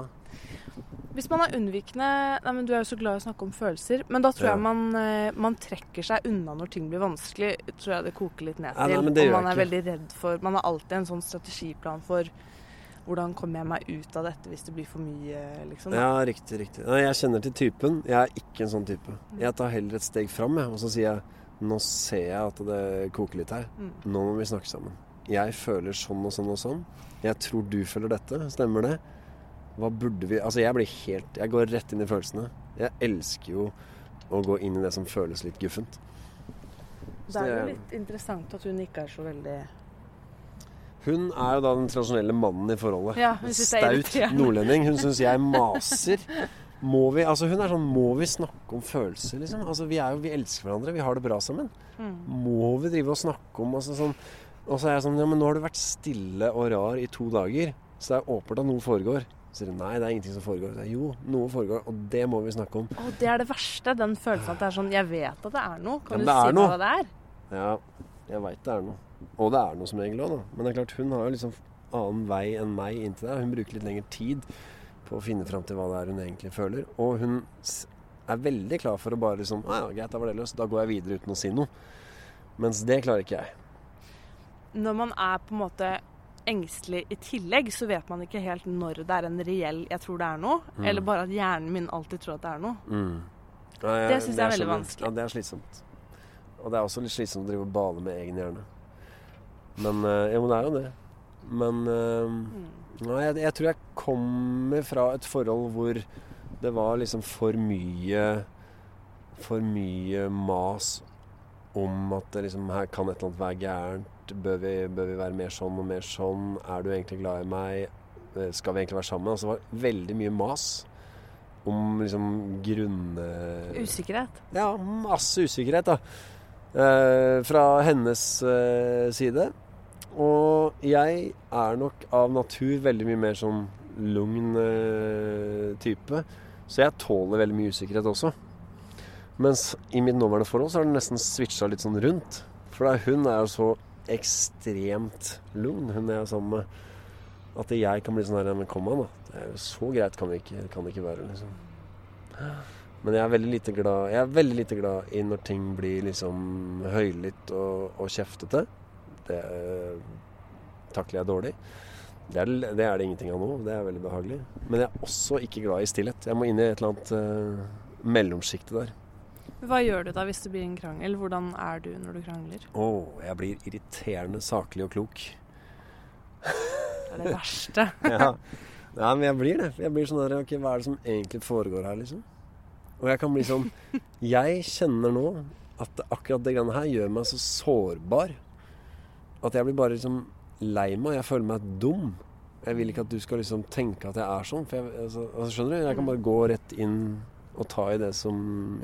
Hvis 1.13 1.29
man 1.29 1.41
er 1.41 1.55
unnvikende 1.57 2.39
Nei, 2.43 2.51
men 2.53 2.65
Du 2.65 2.73
er 2.73 2.83
jo 2.83 2.95
så 2.95 2.97
glad 2.97 3.15
i 3.15 3.19
å 3.19 3.33
snakke 3.33 3.41
om 3.43 3.51
følelser. 3.51 4.03
Men 4.09 4.21
da 4.21 4.31
tror 4.31 4.47
Ja. 4.47 4.53
jeg 4.55 4.59
man, 4.61 4.95
eh, 4.95 5.31
man 5.35 5.55
trekker 5.55 6.03
seg 6.03 6.25
unna 6.25 6.53
når 6.55 6.69
ting 6.69 6.89
blir 6.89 6.99
vanskelig. 6.99 7.57
Tror 7.77 7.95
jeg 7.95 8.03
det 8.05 8.13
koker 8.15 8.45
litt 8.45 8.59
ned 8.59 8.75
Ja, 8.75 8.87
til. 8.87 8.95
nei, 8.95 9.01
men 9.03 9.13
det 9.13 9.27
og 9.27 9.43
man 9.43 9.45
er 9.51 9.55
jeg 9.55 9.67
veldig 9.67 9.85
redd 9.85 10.11
for 10.11 10.37
Man 10.41 10.53
har 10.53 10.61
alltid 10.63 10.91
en 10.91 11.05
sånn 11.05 11.21
strategiplan 11.23 12.01
for 12.01 12.23
hvordan 13.05 13.33
kommer 13.37 13.61
jeg 13.61 13.69
meg 13.71 13.87
ut 13.89 14.17
av 14.19 14.27
dette 14.29 14.51
hvis 14.51 14.65
det 14.67 14.73
blir 14.75 14.87
for 14.87 15.03
mye, 15.03 15.43
liksom. 15.71 15.95
Ja, 15.97 16.13
riktig, 16.27 16.59
riktig. 16.61 16.85
Nei, 16.87 17.01
jeg 17.03 17.19
kjenner 17.21 17.43
til 17.43 17.55
typen. 17.57 18.01
Jeg 18.07 18.17
er 18.19 18.41
ikke 18.43 18.65
en 18.65 18.73
sånn 18.75 18.87
type. 18.87 19.15
Jeg 19.41 19.57
tar 19.57 19.71
heller 19.73 19.97
et 19.97 20.05
steg 20.05 20.29
fram, 20.31 20.59
jeg, 20.61 20.73
og 20.73 20.81
så 20.81 20.91
sier 20.93 21.07
jeg 21.09 21.39
nå 21.61 21.77
ser 21.85 22.27
jeg 22.31 22.41
at 22.41 22.59
det 22.65 22.83
koker 23.13 23.41
litt 23.41 23.53
her. 23.53 23.67
Mm. 23.77 23.89
Nå 24.09 24.25
må 24.25 24.35
vi 24.39 24.47
snakke 24.49 24.69
sammen. 24.69 24.93
Jeg 25.29 25.53
føler 25.53 25.95
sånn 25.95 26.25
og 26.25 26.33
sånn 26.33 26.49
og 26.49 26.59
sånn. 26.59 26.85
Jeg 27.21 27.37
tror 27.45 27.65
du 27.69 27.81
føler 27.85 28.15
dette. 28.15 28.39
Stemmer 28.53 28.87
det? 28.87 28.95
Hva 29.77 29.91
burde 29.93 30.27
vi 30.27 30.39
Altså, 30.41 30.59
jeg 30.59 30.75
blir 30.75 30.89
helt 31.05 31.37
Jeg 31.39 31.51
går 31.53 31.69
rett 31.71 31.93
inn 31.93 32.03
i 32.03 32.07
følelsene. 32.09 32.49
Jeg 32.81 32.91
elsker 33.07 33.53
jo 33.53 33.67
å 34.31 34.41
gå 34.43 34.57
inn 34.65 34.79
i 34.79 34.83
det 34.83 34.91
som 34.95 35.05
føles 35.07 35.43
litt 35.45 35.59
guffent. 35.61 35.99
Det 37.31 37.39
er 37.39 37.51
jo 37.51 37.67
litt 37.69 37.93
interessant 37.95 38.53
at 38.55 38.65
hun 38.67 38.79
ikke 38.83 39.05
er 39.05 39.11
så 39.11 39.23
veldig 39.23 39.57
Hun 41.05 41.29
er 41.33 41.55
jo 41.57 41.61
da 41.65 41.71
den 41.79 41.87
tradisjonelle 41.89 42.33
mannen 42.37 42.69
i 42.73 42.77
forholdet. 42.77 43.17
Ja, 43.17 43.31
Staut 43.49 44.11
nordlending. 44.37 44.83
Hun 44.85 44.99
syns 45.01 45.21
jeg 45.23 45.39
maser. 45.55 46.21
Må 46.81 47.03
vi, 47.13 47.21
altså 47.29 47.45
hun 47.49 47.59
er 47.61 47.69
sånn 47.69 47.83
Må 47.93 48.07
vi 48.17 48.25
snakke 48.25 48.73
om 48.73 48.81
følelser, 48.81 49.37
liksom? 49.43 49.61
Altså 49.69 49.85
Vi 49.89 49.99
er 50.01 50.15
jo, 50.15 50.21
vi 50.23 50.31
elsker 50.33 50.65
hverandre. 50.69 50.93
Vi 50.95 51.03
har 51.05 51.13
det 51.17 51.21
bra 51.25 51.37
sammen. 51.41 51.67
Mm. 51.99 52.15
Må 52.45 52.71
vi 52.81 52.89
drive 52.95 53.13
og 53.13 53.19
snakke 53.21 53.61
om 53.61 53.75
altså 53.77 53.93
sånn 53.99 54.15
Og 54.65 54.79
så 54.81 54.89
er 54.89 54.95
jeg 54.95 55.03
sånn 55.05 55.19
Ja, 55.21 55.27
men 55.29 55.37
nå 55.37 55.45
har 55.45 55.59
du 55.59 55.61
vært 55.61 55.77
stille 55.77 56.49
og 56.53 56.71
rar 56.73 56.97
i 56.97 57.05
to 57.13 57.27
dager. 57.33 57.73
Så 58.01 58.15
det 58.15 58.17
er 58.23 58.31
åpenbart 58.33 58.63
at 58.63 58.69
noe 58.71 58.81
foregår. 58.81 59.27
Så 59.51 59.61
sier 59.61 59.69
hun 59.69 59.77
nei, 59.83 59.91
det 59.99 60.07
er 60.07 60.13
ingenting 60.15 60.33
som 60.39 60.45
foregår. 60.45 60.73
Så 60.79 60.87
jo, 60.89 61.11
noe 61.29 61.49
foregår, 61.53 61.83
og 61.85 62.01
det 62.09 62.23
må 62.31 62.39
vi 62.45 62.53
snakke 62.55 62.81
om. 62.81 62.89
Å, 62.97 63.09
det 63.19 63.27
er 63.29 63.41
det 63.43 63.49
verste. 63.51 63.93
Den 63.99 64.15
følelsen 64.17 64.53
at 64.55 64.61
det 64.63 64.69
er 64.71 64.75
sånn 64.79 64.91
Jeg 64.95 65.09
vet 65.11 65.45
at 65.49 65.53
det 65.57 65.63
er 65.67 65.81
noe. 65.85 66.01
Kan 66.07 66.23
Ja, 66.25 66.25
du 66.25 66.49
si 66.49 66.55
noe. 66.57 66.69
hva 66.71 66.77
det 66.81 66.91
er? 66.97 67.09
Ja, 67.51 67.71
jeg 68.31 68.41
veit 68.47 68.61
det 68.65 68.73
er 68.79 68.85
noe. 68.89 68.97
Og 69.37 69.51
det 69.53 69.59
er 69.61 69.75
noe 69.79 69.87
som 69.87 69.99
regel 69.99 70.19
òg, 70.25 70.29
da. 70.35 70.43
Men 70.55 70.65
det 70.65 70.71
er 70.71 70.77
klart, 70.83 70.95
hun 70.97 71.11
har 71.11 71.23
jo 71.25 71.33
liksom 71.35 71.53
annen 71.93 72.27
vei 72.27 72.55
enn 72.55 72.75
meg 72.75 72.95
inntil 73.05 73.27
det. 73.29 73.39
Hun 73.41 73.51
bruker 73.55 73.73
litt 73.73 73.83
lengre 73.87 74.03
tid 74.09 74.45
på 75.09 75.17
å 75.17 75.21
finne 75.23 75.45
fram 75.45 75.63
til 75.67 75.75
hva 75.75 75.87
det 75.91 75.97
er 76.01 76.11
hun 76.13 76.19
egentlig 76.23 76.51
føler. 76.55 76.85
Og 76.97 77.19
hun 77.19 77.41
er 78.31 78.37
veldig 78.37 78.79
klar 78.79 78.97
for 79.01 79.11
å 79.11 79.19
bare 79.19 79.41
liksom 79.41 79.63
ah, 79.67 79.89
ja, 79.89 79.89
greit, 79.91 80.11
da 80.13 80.21
var 80.21 80.31
det 80.31 80.37
løst. 80.39 80.55
Da 80.57 80.65
går 80.71 80.83
jeg 80.85 80.91
videre 80.93 81.19
uten 81.19 81.33
å 81.33 81.35
si 81.35 81.49
noe. 81.51 81.67
Mens 82.61 82.83
det 82.87 83.01
klarer 83.03 83.25
ikke 83.25 83.41
jeg. 83.41 83.53
Når 84.73 84.93
man 84.95 85.11
er 85.19 85.37
på 85.43 85.55
en 85.55 85.61
måte 85.65 85.91
engstelig 86.47 87.03
i 87.11 87.17
tillegg, 87.21 87.69
så 87.75 87.85
vet 87.89 88.07
man 88.09 88.23
ikke 88.25 88.39
helt 88.41 88.65
når 88.65 89.03
det 89.03 89.17
er 89.17 89.25
en 89.27 89.39
reell 89.45 89.85
'jeg 89.89 89.99
tror 90.01 90.17
det 90.17 90.25
er 90.27 90.37
noe', 90.37 90.61
Mm. 90.77 90.85
eller 90.85 91.01
bare 91.01 91.21
at 91.23 91.29
hjernen 91.29 91.71
min 91.71 91.87
alltid 91.89 92.19
tror 92.19 92.33
at 92.35 92.41
det 92.41 92.51
er 92.51 92.59
noe. 92.59 92.77
Mm. 92.87 93.21
Ja, 93.83 94.07
Det 94.07 94.23
synes 94.23 94.37
jeg 94.37 94.45
er 94.45 94.49
veldig 94.57 94.67
vanskelig. 94.67 95.05
Ja, 95.05 95.09
det 95.11 95.23
er 95.23 95.27
slitsomt. 95.27 95.81
Og 96.63 96.71
det 96.71 96.77
er 96.77 96.83
også 96.83 97.01
litt 97.01 97.11
slitsomt 97.11 97.45
å 97.45 97.47
drive 97.47 97.61
og 97.61 97.73
bale 97.73 98.01
med 98.01 98.13
egen 98.21 98.35
hjerne. 98.35 98.63
Men 99.81 100.03
uh, 100.05 100.27
Jo, 100.31 100.41
men 100.43 100.51
det 100.51 100.57
er 100.57 100.67
jo 100.67 100.73
det. 100.77 100.87
Men 101.61 101.79
eh, 101.89 102.35
Nei, 103.01 103.21
jeg, 103.25 103.37
jeg 103.41 103.53
tror 103.57 103.67
jeg 103.71 103.93
kommer 103.97 104.83
fra 104.85 105.05
et 105.15 105.25
forhold 105.25 105.71
hvor 105.73 105.97
det 106.61 106.71
var 106.75 106.99
liksom 107.01 107.23
for 107.25 107.57
mye 107.57 108.25
For 109.41 109.63
mye 109.65 110.27
mas 110.29 110.99
om 111.73 112.13
at 112.13 112.27
det 112.35 112.43
liksom 112.45 112.69
her 112.69 112.89
kan 112.91 113.07
et 113.09 113.15
eller 113.15 113.29
annet 113.29 113.39
være 113.39 113.59
gærent. 113.61 114.31
Bør 114.43 114.57
vi, 114.59 114.73
bør 114.91 115.07
vi 115.07 115.13
være 115.21 115.35
mer 115.39 115.53
sånn 115.55 115.77
og 115.79 115.85
mer 115.87 116.03
sånn? 116.03 116.49
Er 116.67 116.83
du 116.83 116.89
egentlig 116.91 117.21
glad 117.21 117.45
i 117.45 117.47
meg? 117.47 118.01
Eh, 118.35 118.49
Skal 118.51 118.75
vi 118.75 118.81
egentlig 118.81 118.97
være 118.99 119.07
sammen? 119.07 119.31
Altså 119.31 119.47
det 119.47 119.53
var 119.53 119.85
veldig 119.85 120.17
mye 120.19 120.33
mas 120.35 120.65
om 121.71 122.01
liksom 122.01 122.27
grunne... 122.65 123.29
Usikkerhet. 123.79 124.43
Ja, 124.51 124.67
masse 124.77 125.45
usikkerhet, 125.47 125.93
da. 125.93 125.97
Eh, 126.71 127.39
fra 127.47 127.65
hennes 127.87 128.25
eh, 128.43 129.07
side. 129.15 129.47
Og 130.19 130.83
jeg 130.83 131.31
er 131.31 131.77
nok 131.79 132.07
av 132.11 132.31
natur 132.35 132.81
veldig 132.83 133.07
mye 133.07 133.21
mer 133.21 133.37
sånn 133.39 133.65
lugn 134.01 134.55
eh, 134.59 135.67
type. 135.83 136.23
Så 136.67 136.83
jeg 136.83 136.97
tåler 137.01 137.43
veldig 137.43 137.57
mye 137.57 137.71
usikkerhet 137.71 138.09
også. 138.11 138.31
Mens 139.41 139.71
i 139.95 140.01
mitt 140.03 140.17
nåværende 140.19 140.47
forhold 140.47 140.71
så 140.71 140.81
har 140.81 140.87
det 140.87 140.95
nesten 140.95 141.19
switcha 141.21 141.69
litt 141.71 141.83
sånn 141.83 141.99
rundt. 142.03 142.41
For 142.75 142.91
hun 143.05 143.27
er 143.29 143.41
jo 143.43 143.51
så 143.51 143.69
ekstremt 144.11 145.35
lugn, 145.53 145.91
hun 145.93 146.09
jeg 146.09 146.19
er 146.19 146.29
sammen 146.29 146.57
med, 146.57 146.77
at 147.61 147.71
jeg 147.75 148.03
kan 148.03 148.15
bli 148.15 148.23
sånn 148.25 148.39
her 148.39 148.55
Men 148.55 148.69
kom 148.69 148.87
da. 148.87 149.07
Det 149.27 149.39
er 149.39 149.49
jo 149.51 149.63
så 149.63 149.89
greit 149.93 150.17
kan 150.19 150.31
det 150.31 150.41
ikke, 150.41 150.67
kan 150.71 150.85
det 150.85 150.93
ikke 150.93 151.07
være, 151.07 151.27
liksom. 151.29 151.51
Men 153.01 153.17
jeg 153.17 153.21
er 153.23 153.31
veldig 153.33 153.49
lite 153.51 153.73
glad 153.75 154.11
Jeg 154.13 154.19
er 154.21 154.35
veldig 154.35 154.55
lite 154.55 154.75
glad 154.77 155.13
i 155.13 155.21
når 155.25 155.41
ting 155.45 155.63
blir 155.77 156.05
liksom 156.05 156.85
høylytt 156.93 157.53
og, 157.53 157.97
og 158.01 158.11
kjeftete. 158.13 158.65
Det 159.27 159.39
eh, 159.39 159.99
takler 160.95 161.21
jeg 161.21 161.29
dårlig. 161.29 161.53
Det 162.31 162.39
er, 162.39 162.51
det 162.77 162.85
er 162.85 162.97
det 162.97 163.05
ingenting 163.05 163.31
av 163.33 163.43
nå. 163.43 163.59
Det 163.65 163.73
er 163.75 163.85
veldig 163.87 164.01
behagelig. 164.05 164.39
Men 164.69 164.83
jeg 164.83 164.87
er 164.87 165.05
også 165.07 165.39
ikke 165.43 165.65
glad 165.65 165.83
i 165.83 165.89
stillhet. 165.91 166.27
Jeg 166.29 166.37
må 166.37 166.47
inn 166.47 166.61
i 166.61 166.69
et 166.69 166.79
eller 166.79 166.93
annet 166.93 167.11
uh, 167.11 168.05
mellomsjikte 168.07 168.77
der. 168.77 168.93
Hva 169.67 169.81
gjør 169.83 170.07
du 170.07 170.11
da 170.15 170.23
hvis 170.25 170.39
det 170.45 170.53
blir 170.53 170.63
en 170.63 170.77
krangel? 170.77 171.17
Hvordan 171.19 171.51
er 171.59 171.83
du 171.83 171.91
når 171.99 172.17
du 172.17 172.21
krangler? 172.25 172.67
Å, 172.71 172.87
jeg 173.27 173.39
blir 173.41 173.67
irriterende 173.69 174.41
saklig 174.41 174.87
og 174.87 174.93
klok. 174.95 175.23
Det 176.41 177.17
er 177.17 177.25
det 177.25 177.33
verste. 177.35 177.87
ja. 178.13 178.31
Nei, 178.95 179.11
men 179.15 179.25
jeg 179.27 179.39
blir 179.39 179.59
det. 179.61 179.71
Jeg 179.79 179.93
blir 179.95 180.07
sånn 180.07 180.21
der 180.23 180.37
Ok, 180.39 180.55
hva 180.59 180.73
er 180.73 180.81
det 180.81 180.87
som 180.87 180.97
egentlig 181.03 181.43
foregår 181.45 181.85
her, 181.87 181.99
liksom? 181.99 182.23
Og 183.01 183.09
jeg 183.11 183.21
kan 183.21 183.35
bli 183.35 183.43
sånn 183.47 183.67
Jeg 184.33 184.63
kjenner 184.67 185.13
nå 185.15 185.27
at 185.81 186.03
akkurat 186.07 186.43
det 186.45 186.55
greiene 186.55 186.75
her 186.75 186.89
gjør 186.89 187.13
meg 187.17 187.27
så 187.29 187.39
sårbar 187.41 188.33
at 189.41 189.53
jeg 189.57 189.65
blir 189.67 189.77
bare 189.77 189.95
liksom 189.95 190.15
lei 190.61 190.91
meg. 190.95 191.11
Jeg 191.19 191.27
føler 191.27 191.45
meg 191.53 191.59
dum. 191.81 192.03
Jeg 192.61 192.73
vil 192.77 192.87
ikke 192.93 193.05
at 193.05 193.09
du 193.09 193.19
skal 193.23 193.37
liksom 193.41 193.61
tenke 193.73 194.03
at 194.11 194.17
jeg 194.21 194.27
er 194.27 194.43
sånn. 194.47 194.65
For 194.69 194.75
jeg, 194.77 194.83
altså, 195.07 195.21
altså, 195.33 195.51
skjønner 195.55 195.71
du? 195.73 195.77
Jeg 195.87 195.97
kan 195.97 196.07
bare 196.11 196.25
gå 196.29 196.37
rett 196.53 196.69
inn 196.77 196.97
og 197.51 197.65
ta 197.71 197.83
i 197.91 197.99
det 197.99 198.13
som 198.15 198.35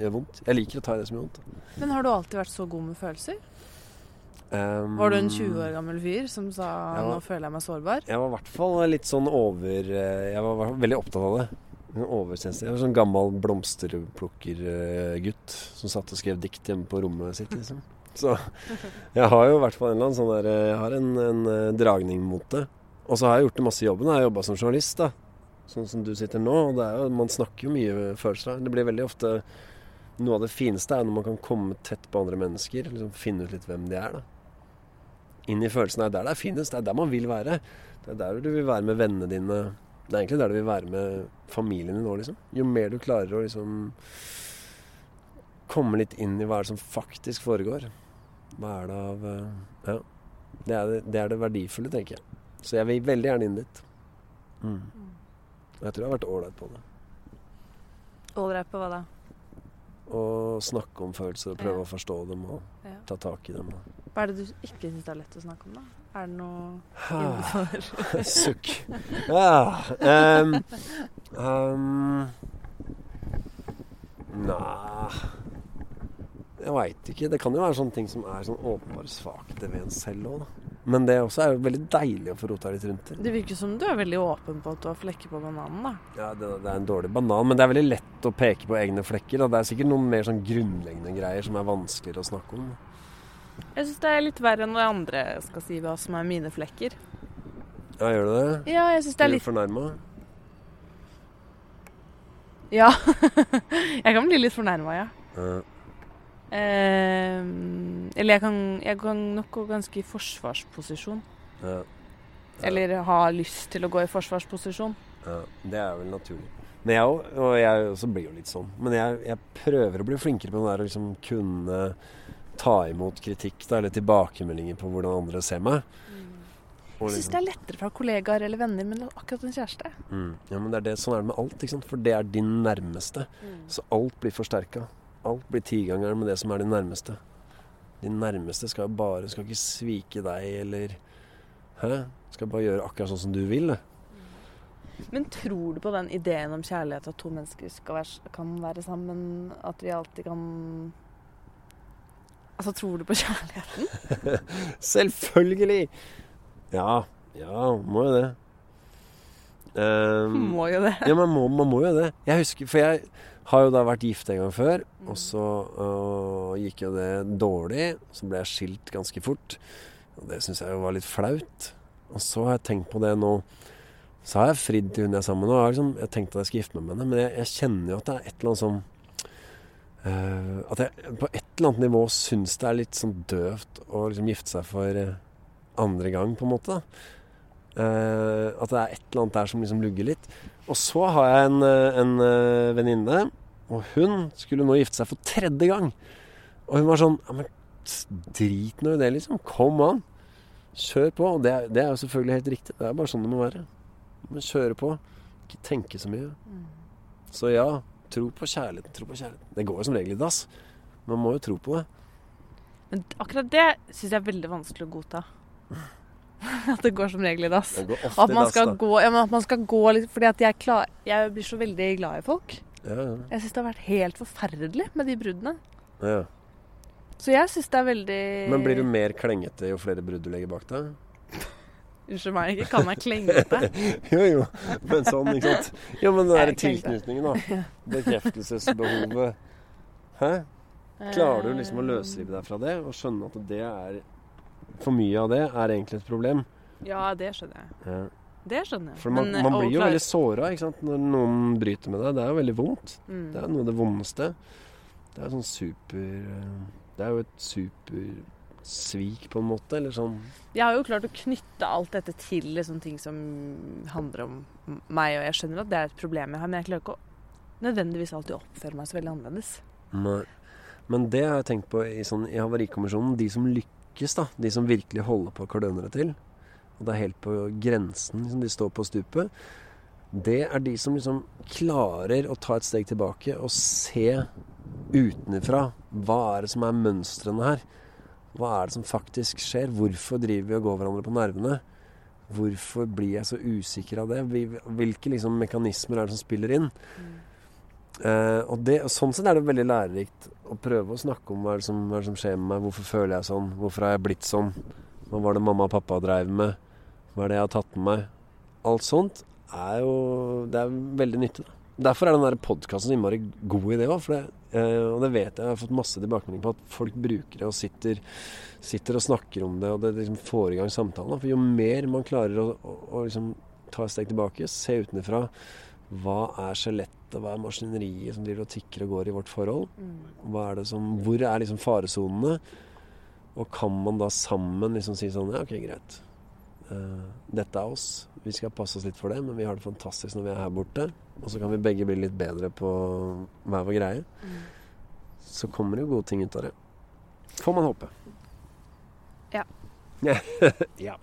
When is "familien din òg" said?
41.53-42.17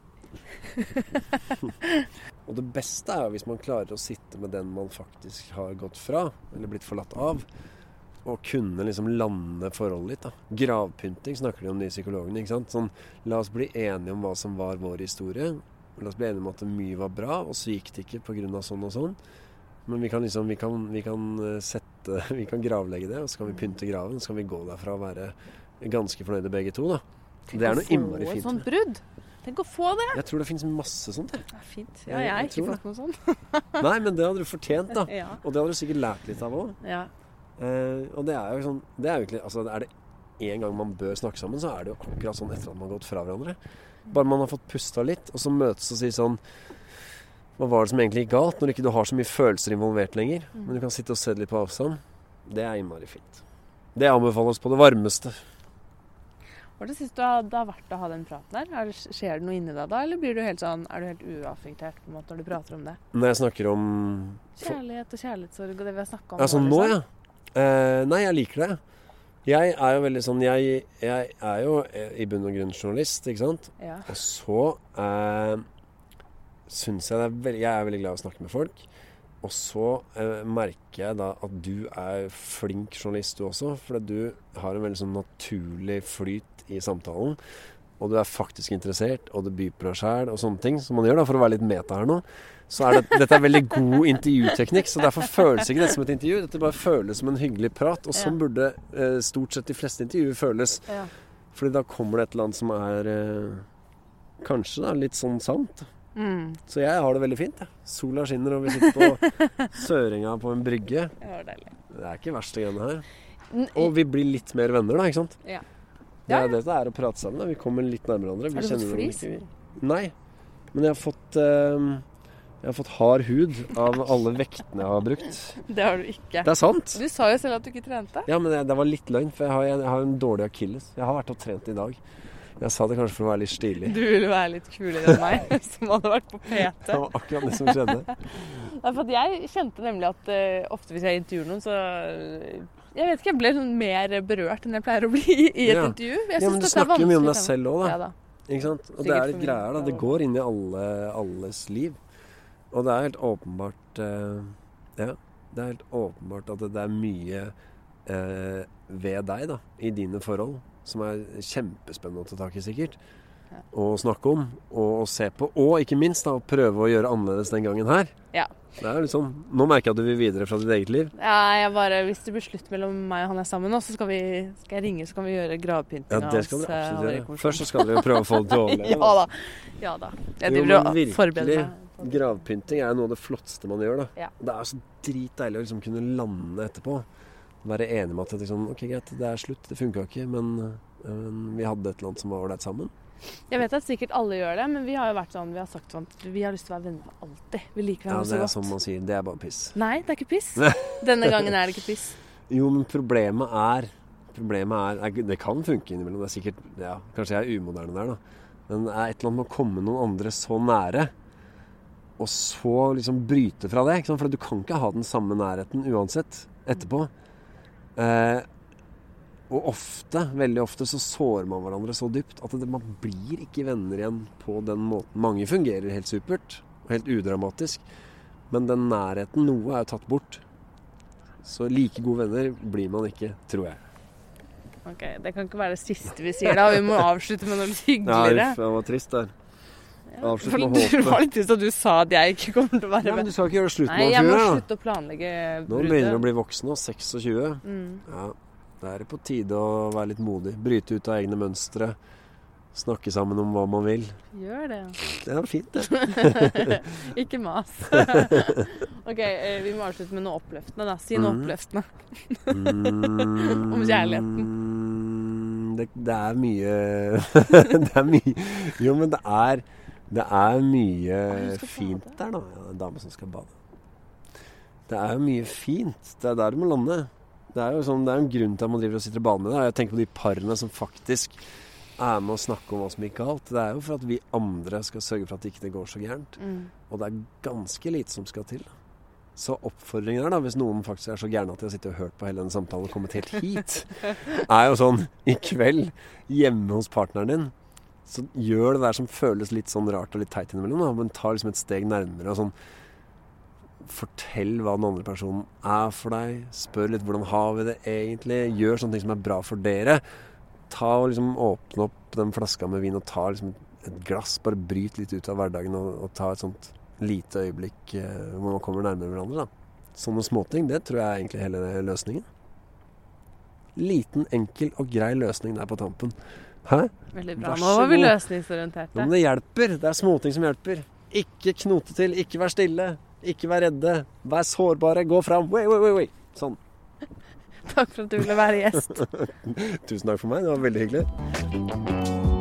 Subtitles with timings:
[2.47, 5.75] og det beste er jo hvis man klarer å sitte med den man faktisk har
[5.81, 7.45] gått fra, eller blitt forlatt av,
[8.25, 10.23] og kunne liksom lande forholdet litt.
[10.25, 10.57] da.
[10.65, 12.41] Gravpynting snakker de om, de psykologene.
[12.41, 12.73] ikke sant?
[12.73, 12.91] Sånn,
[13.29, 15.51] La oss bli enige om hva som var vår historie.
[16.01, 18.63] La oss bli enige om at mye var bra, og så gikk det ikke pga.
[18.63, 19.17] sånn og sånn.
[19.87, 23.29] Men vi kan liksom, vi kan, vi kan eh, sette Vi kan gravlegge det, og
[23.29, 24.21] så kan vi pynte graven.
[24.21, 25.33] Så kan vi gå derfra og være
[25.93, 27.01] ganske fornøyde begge to, da.
[27.53, 28.47] Det er noe innmari Få et fint.
[28.49, 29.01] sånt brudd.
[29.45, 30.07] Tenk å få det.
[30.17, 31.35] Jeg tror det finnes masse sånt.
[31.35, 32.05] Det er fint.
[32.09, 33.19] Ja, jeg har ikke fått noe sånt.
[33.87, 35.05] Nei, men det hadde du fortjent, da.
[35.21, 35.27] Ja.
[35.43, 36.73] Og det hadde du sikkert lært litt av òg.
[36.89, 37.05] ja.
[37.63, 39.87] Eh, og det er jo sånn Det er jo egentlig Altså, er det
[40.43, 42.89] én gang man bør snakke sammen, så er det jo akkurat sånn etter at man
[42.89, 43.55] har gått fra hverandre.
[44.17, 46.35] Bare man har fått pusta litt, og så møtes og sier sånn
[47.61, 48.59] Hva var det som egentlig gikk galt?
[48.59, 51.31] Når ikke du har så mye følelser involvert lenger, men du kan sitte og se
[51.37, 52.01] det litt på avstand.
[52.51, 53.45] Det er innmari fint.
[53.95, 55.31] Det anbefales på det varmeste.
[56.75, 58.71] Hva syns du har, det har vært å ha den praten der?
[58.75, 61.23] Er skjer det noe inni deg da, eller blir du helt sånn, er du helt
[61.45, 62.97] uaffektert på en måte når du prater om det?
[63.15, 63.85] Når jeg snakker om
[64.59, 66.43] Kjærlighet og kjærlighetssorg og det vi har snakka om.
[66.47, 66.99] Altså nå, nå, ja.
[67.55, 68.77] Eh, nei, jeg liker det.
[69.45, 73.27] Jeg er jo veldig sånn Jeg, jeg er jo eh, i bunn og grunn journalist,
[73.29, 73.71] ikke sant?
[73.83, 73.99] Ja.
[74.09, 74.61] Og så
[75.05, 75.57] eh,
[76.73, 78.85] syns jeg det er veldig Jeg er veldig glad i å snakke med folk.
[79.45, 84.61] Og så eh, merker jeg da at du er flink journalist du også, fordi du
[84.63, 87.37] har en veldig sånn naturlig flyt i samtalen.
[88.03, 90.81] Og du er faktisk interessert, og du byr på deg sjæl og sånne ting.
[90.83, 92.19] Som man gjør da for å være litt meta her nå.
[92.75, 96.15] Så er det, dette er veldig god intervjuteknikk, så derfor føles ikke dette som et
[96.17, 96.41] intervju.
[96.47, 100.07] Dette bare føles som en hyggelig prat, og sånn burde eh, stort sett de fleste
[100.07, 100.79] intervjuer føles.
[100.89, 101.05] Ja.
[101.55, 103.59] Fordi da kommer det et eller annet som er eh,
[104.49, 105.85] kanskje da litt sånn sant.
[106.15, 106.55] Mm.
[106.71, 107.61] Så jeg har det veldig fint.
[107.61, 107.69] Ja.
[107.95, 111.09] Sola skinner, og vi sitter på Sørenga på en brygge.
[111.21, 111.57] Det.
[111.95, 113.05] Det er ikke verst, det greiene her.
[113.79, 115.39] Og vi blir litt mer venner, da, ikke sant?
[115.49, 115.61] Ja.
[116.25, 117.43] Det er det det er å prate sammen.
[117.43, 117.51] Da.
[117.51, 118.51] Vi kommer litt nærmere hverandre.
[118.55, 119.23] Vi Har du fått flis?
[119.85, 120.05] Nei.
[120.73, 121.91] Men jeg har fått uh,
[122.63, 125.41] Jeg har fått hard hud av alle vektene jeg har brukt.
[125.69, 126.41] Det har du ikke.
[126.41, 126.97] Det er sant.
[126.99, 128.25] Du sa jo selv at du ikke trente.
[128.31, 130.89] Ja, men det, det var litt løgn, for jeg har, jeg har en dårlig akilles.
[130.97, 131.99] Jeg har vært og trent i dag.
[132.61, 133.89] Jeg sa det kanskje for å være litt stilig.
[133.97, 136.85] Du ville være litt kulere enn meg, som hadde vært på PT.
[136.87, 138.17] Det var akkurat det som skjedde.
[138.85, 142.61] For jeg kjente nemlig at uh, ofte hvis jeg intervjuer noen, så eh,
[142.95, 145.81] Jeg vet ikke, jeg ble sånn mer berørt enn jeg pleier å bli i et
[145.81, 145.87] Ja.
[145.89, 146.21] intervju.
[146.31, 147.89] Ja, men du er snakker jo mye om deg selv òg, da.
[147.91, 148.11] Ja da.
[148.45, 148.91] Ikke sant?
[148.95, 149.83] Og det er litt greier, da.
[149.89, 150.85] Det går inn i alle,
[151.17, 151.95] alles liv.
[152.75, 154.45] Og det er helt åpenbart uh,
[155.01, 155.15] Ja,
[155.55, 157.43] det er helt åpenbart at det, det er mye
[158.11, 160.59] uh, ved deg, da, i dine forhold,
[160.89, 162.99] som er kjempespennende å ta tak i, sikkert.
[163.55, 163.61] Ja.
[163.79, 165.51] Og snakke om, og, se på.
[165.61, 168.11] Og ikke minst da, å prøve å gjøre annerledes den gangen her.
[168.35, 168.49] Ja.
[168.75, 171.13] Det er liksom, Nå merker jeg at du vil videre fra ditt eget liv.
[171.21, 173.95] Ja, jeg bare, Hvis det blir slutt mellom meg og han er sammen nå, så
[173.95, 174.19] skal, vi,
[174.65, 176.11] skal jeg ringe, så kan vi gjøre gravpynting.
[176.11, 177.39] Ja, det skal dere eh, absolutt gjøre.
[177.45, 178.91] Først så skal dere jo prøve å få det til å overleve.
[178.99, 179.27] Ja da.
[179.85, 180.11] Ja da.
[180.43, 181.81] Jeg driver og forbereder meg.
[182.15, 184.03] Gravpynting er noe av det flotteste man gjør.
[184.03, 184.09] da.
[184.25, 184.33] Ja.
[184.43, 186.99] Det er så dritdeilig å liksom kunne lande etterpå.
[187.65, 190.51] Være enig med at det liksom, ok, greit, det er slutt, det funka ikke, men,
[191.05, 192.91] øh, men vi hadde et eller annet som var ålreit sammen.
[193.49, 195.69] Jeg vet at sikkert alle gjør det, men vi har jo vært sånn, vi har
[195.71, 197.71] sagt sånn vi har lyst til å være venner alltid.
[197.73, 198.53] Vi liker Ja, hverandre Det så er godt.
[198.57, 199.61] som man sier, det er bare piss.
[199.81, 200.51] Nei, det er ikke piss.
[201.09, 202.05] Denne gangen er det ikke piss.
[202.53, 203.89] Jo, men problemet er
[204.35, 206.19] Problemet er, er Det kan funke innimellom.
[206.25, 208.17] Det er sikkert ja, Kanskje jeg er umoderne der, da.
[208.67, 211.05] Men det er et eller annet med å komme noen andre så nære,
[212.19, 214.01] og så liksom bryte fra det.
[214.09, 217.05] For du kan ikke ha den samme nærheten uansett etterpå.
[218.01, 218.41] Eh,
[219.55, 223.67] og ofte, veldig ofte, så sårer man hverandre så dypt at det, man blir ikke
[223.69, 225.21] venner igjen på den måten.
[225.21, 227.85] Mange fungerer helt supert og helt udramatisk,
[228.55, 230.41] men den nærheten, noe er jo tatt bort.
[231.45, 233.81] Så like gode venner blir man ikke, tror jeg.
[234.85, 236.67] Ok, Det kan ikke være det siste vi sier da.
[236.73, 238.37] Vi må avslutte med noe hyggeligere.
[238.37, 239.31] Ja, uff, det var trist der.
[240.23, 242.93] Avslutt med Det var litt trist at du sa at jeg ikke kommer til å
[242.93, 243.11] være med.
[243.11, 245.35] Ja, men du skal ikke gjøre slutt Nei, med jeg han må slutte å planlegge
[245.67, 247.31] Nå begynner du å bli voksen og 26.
[247.65, 247.87] Mm.
[248.15, 248.27] Ja,
[248.85, 250.55] da er det på tide å være litt modig.
[250.61, 251.95] Bryte ut av egne mønstre.
[252.75, 254.03] Snakke sammen om hva man vil.
[254.43, 254.81] Gjør det.
[255.23, 256.81] Det er fint, det.
[257.23, 257.71] ikke mas.
[259.11, 260.97] ok, eh, vi må avslutte med noe oppløftende, da.
[260.99, 261.45] Si noe mm.
[261.45, 261.85] oppløftende.
[262.51, 264.51] Mm, Om kjærligheten.
[265.79, 266.75] Det, det er mye
[267.83, 268.35] Det er mye
[268.85, 269.63] Jo, men det er
[270.11, 272.17] Det er mye hun fint bade.
[272.19, 272.43] der, da.
[272.57, 273.61] Ja, en dame som skal bade.
[274.91, 276.15] Det er jo mye fint.
[276.21, 277.05] Det er der du må lande.
[277.55, 279.27] Det er jo sånn, det er en grunn til at man driver og sitter og
[279.29, 279.67] bader med det.
[279.69, 281.37] Jeg tenker på de parene som faktisk
[282.03, 283.51] er med å snakke om hva som gikk galt.
[283.51, 286.03] Det er jo for at vi andre skal sørge for at det ikke går så
[286.03, 286.39] gærent.
[286.43, 286.65] Mm.
[286.91, 288.65] Og det er ganske lite som skal til.
[289.39, 291.99] Så oppfordringen her, da, hvis noen faktisk er så gærne at de har sittet og
[291.99, 293.81] hørt på hele denne samtalen og kommet helt hit,
[294.59, 295.89] er jo sånn i kveld,
[296.31, 297.49] hjemme hos partneren din,
[298.05, 301.33] så gjør det der som føles litt sånn rart og litt teit innimellom, men ta
[301.33, 302.57] liksom et steg nærmere og sånn
[303.85, 306.47] Fortell hva den andre personen er for deg.
[306.57, 308.39] Spør litt hvordan har vi det egentlig.
[308.57, 309.99] Gjør sånne ting som er bra for dere.
[310.73, 313.53] Ta og liksom Åpne opp den flaska med vin og ta liksom
[313.85, 314.39] et glass.
[314.41, 316.71] Bare bryt litt ut av hverdagen og, og ta et sånt
[317.05, 319.45] lite øyeblikk eh, hvor man kommer nærmere hverandre.
[319.45, 319.93] da.
[320.01, 322.25] Sånne småting, det tror jeg er egentlig hele løsningen.
[323.85, 326.15] Liten, enkel og grei løsning der på tampen.
[326.71, 326.81] Hæ?
[327.15, 327.55] Veldig bra.
[327.61, 328.97] Nå var vi løsningsorienterte.
[328.99, 329.77] Men det hjelper.
[329.79, 330.85] Det er småting som hjelper.
[331.15, 332.91] Ikke knote til, ikke vær stille.
[333.25, 333.97] Ikke vær redde.
[334.25, 335.05] Vær sårbare.
[335.09, 335.49] Gå fram.
[335.53, 336.21] Wait, wait, wait.
[336.39, 336.59] Sånn.
[337.71, 339.05] Takk for at du ville være gjest.
[339.89, 340.45] Tusen takk for meg.
[340.45, 342.34] Det var veldig hyggelig.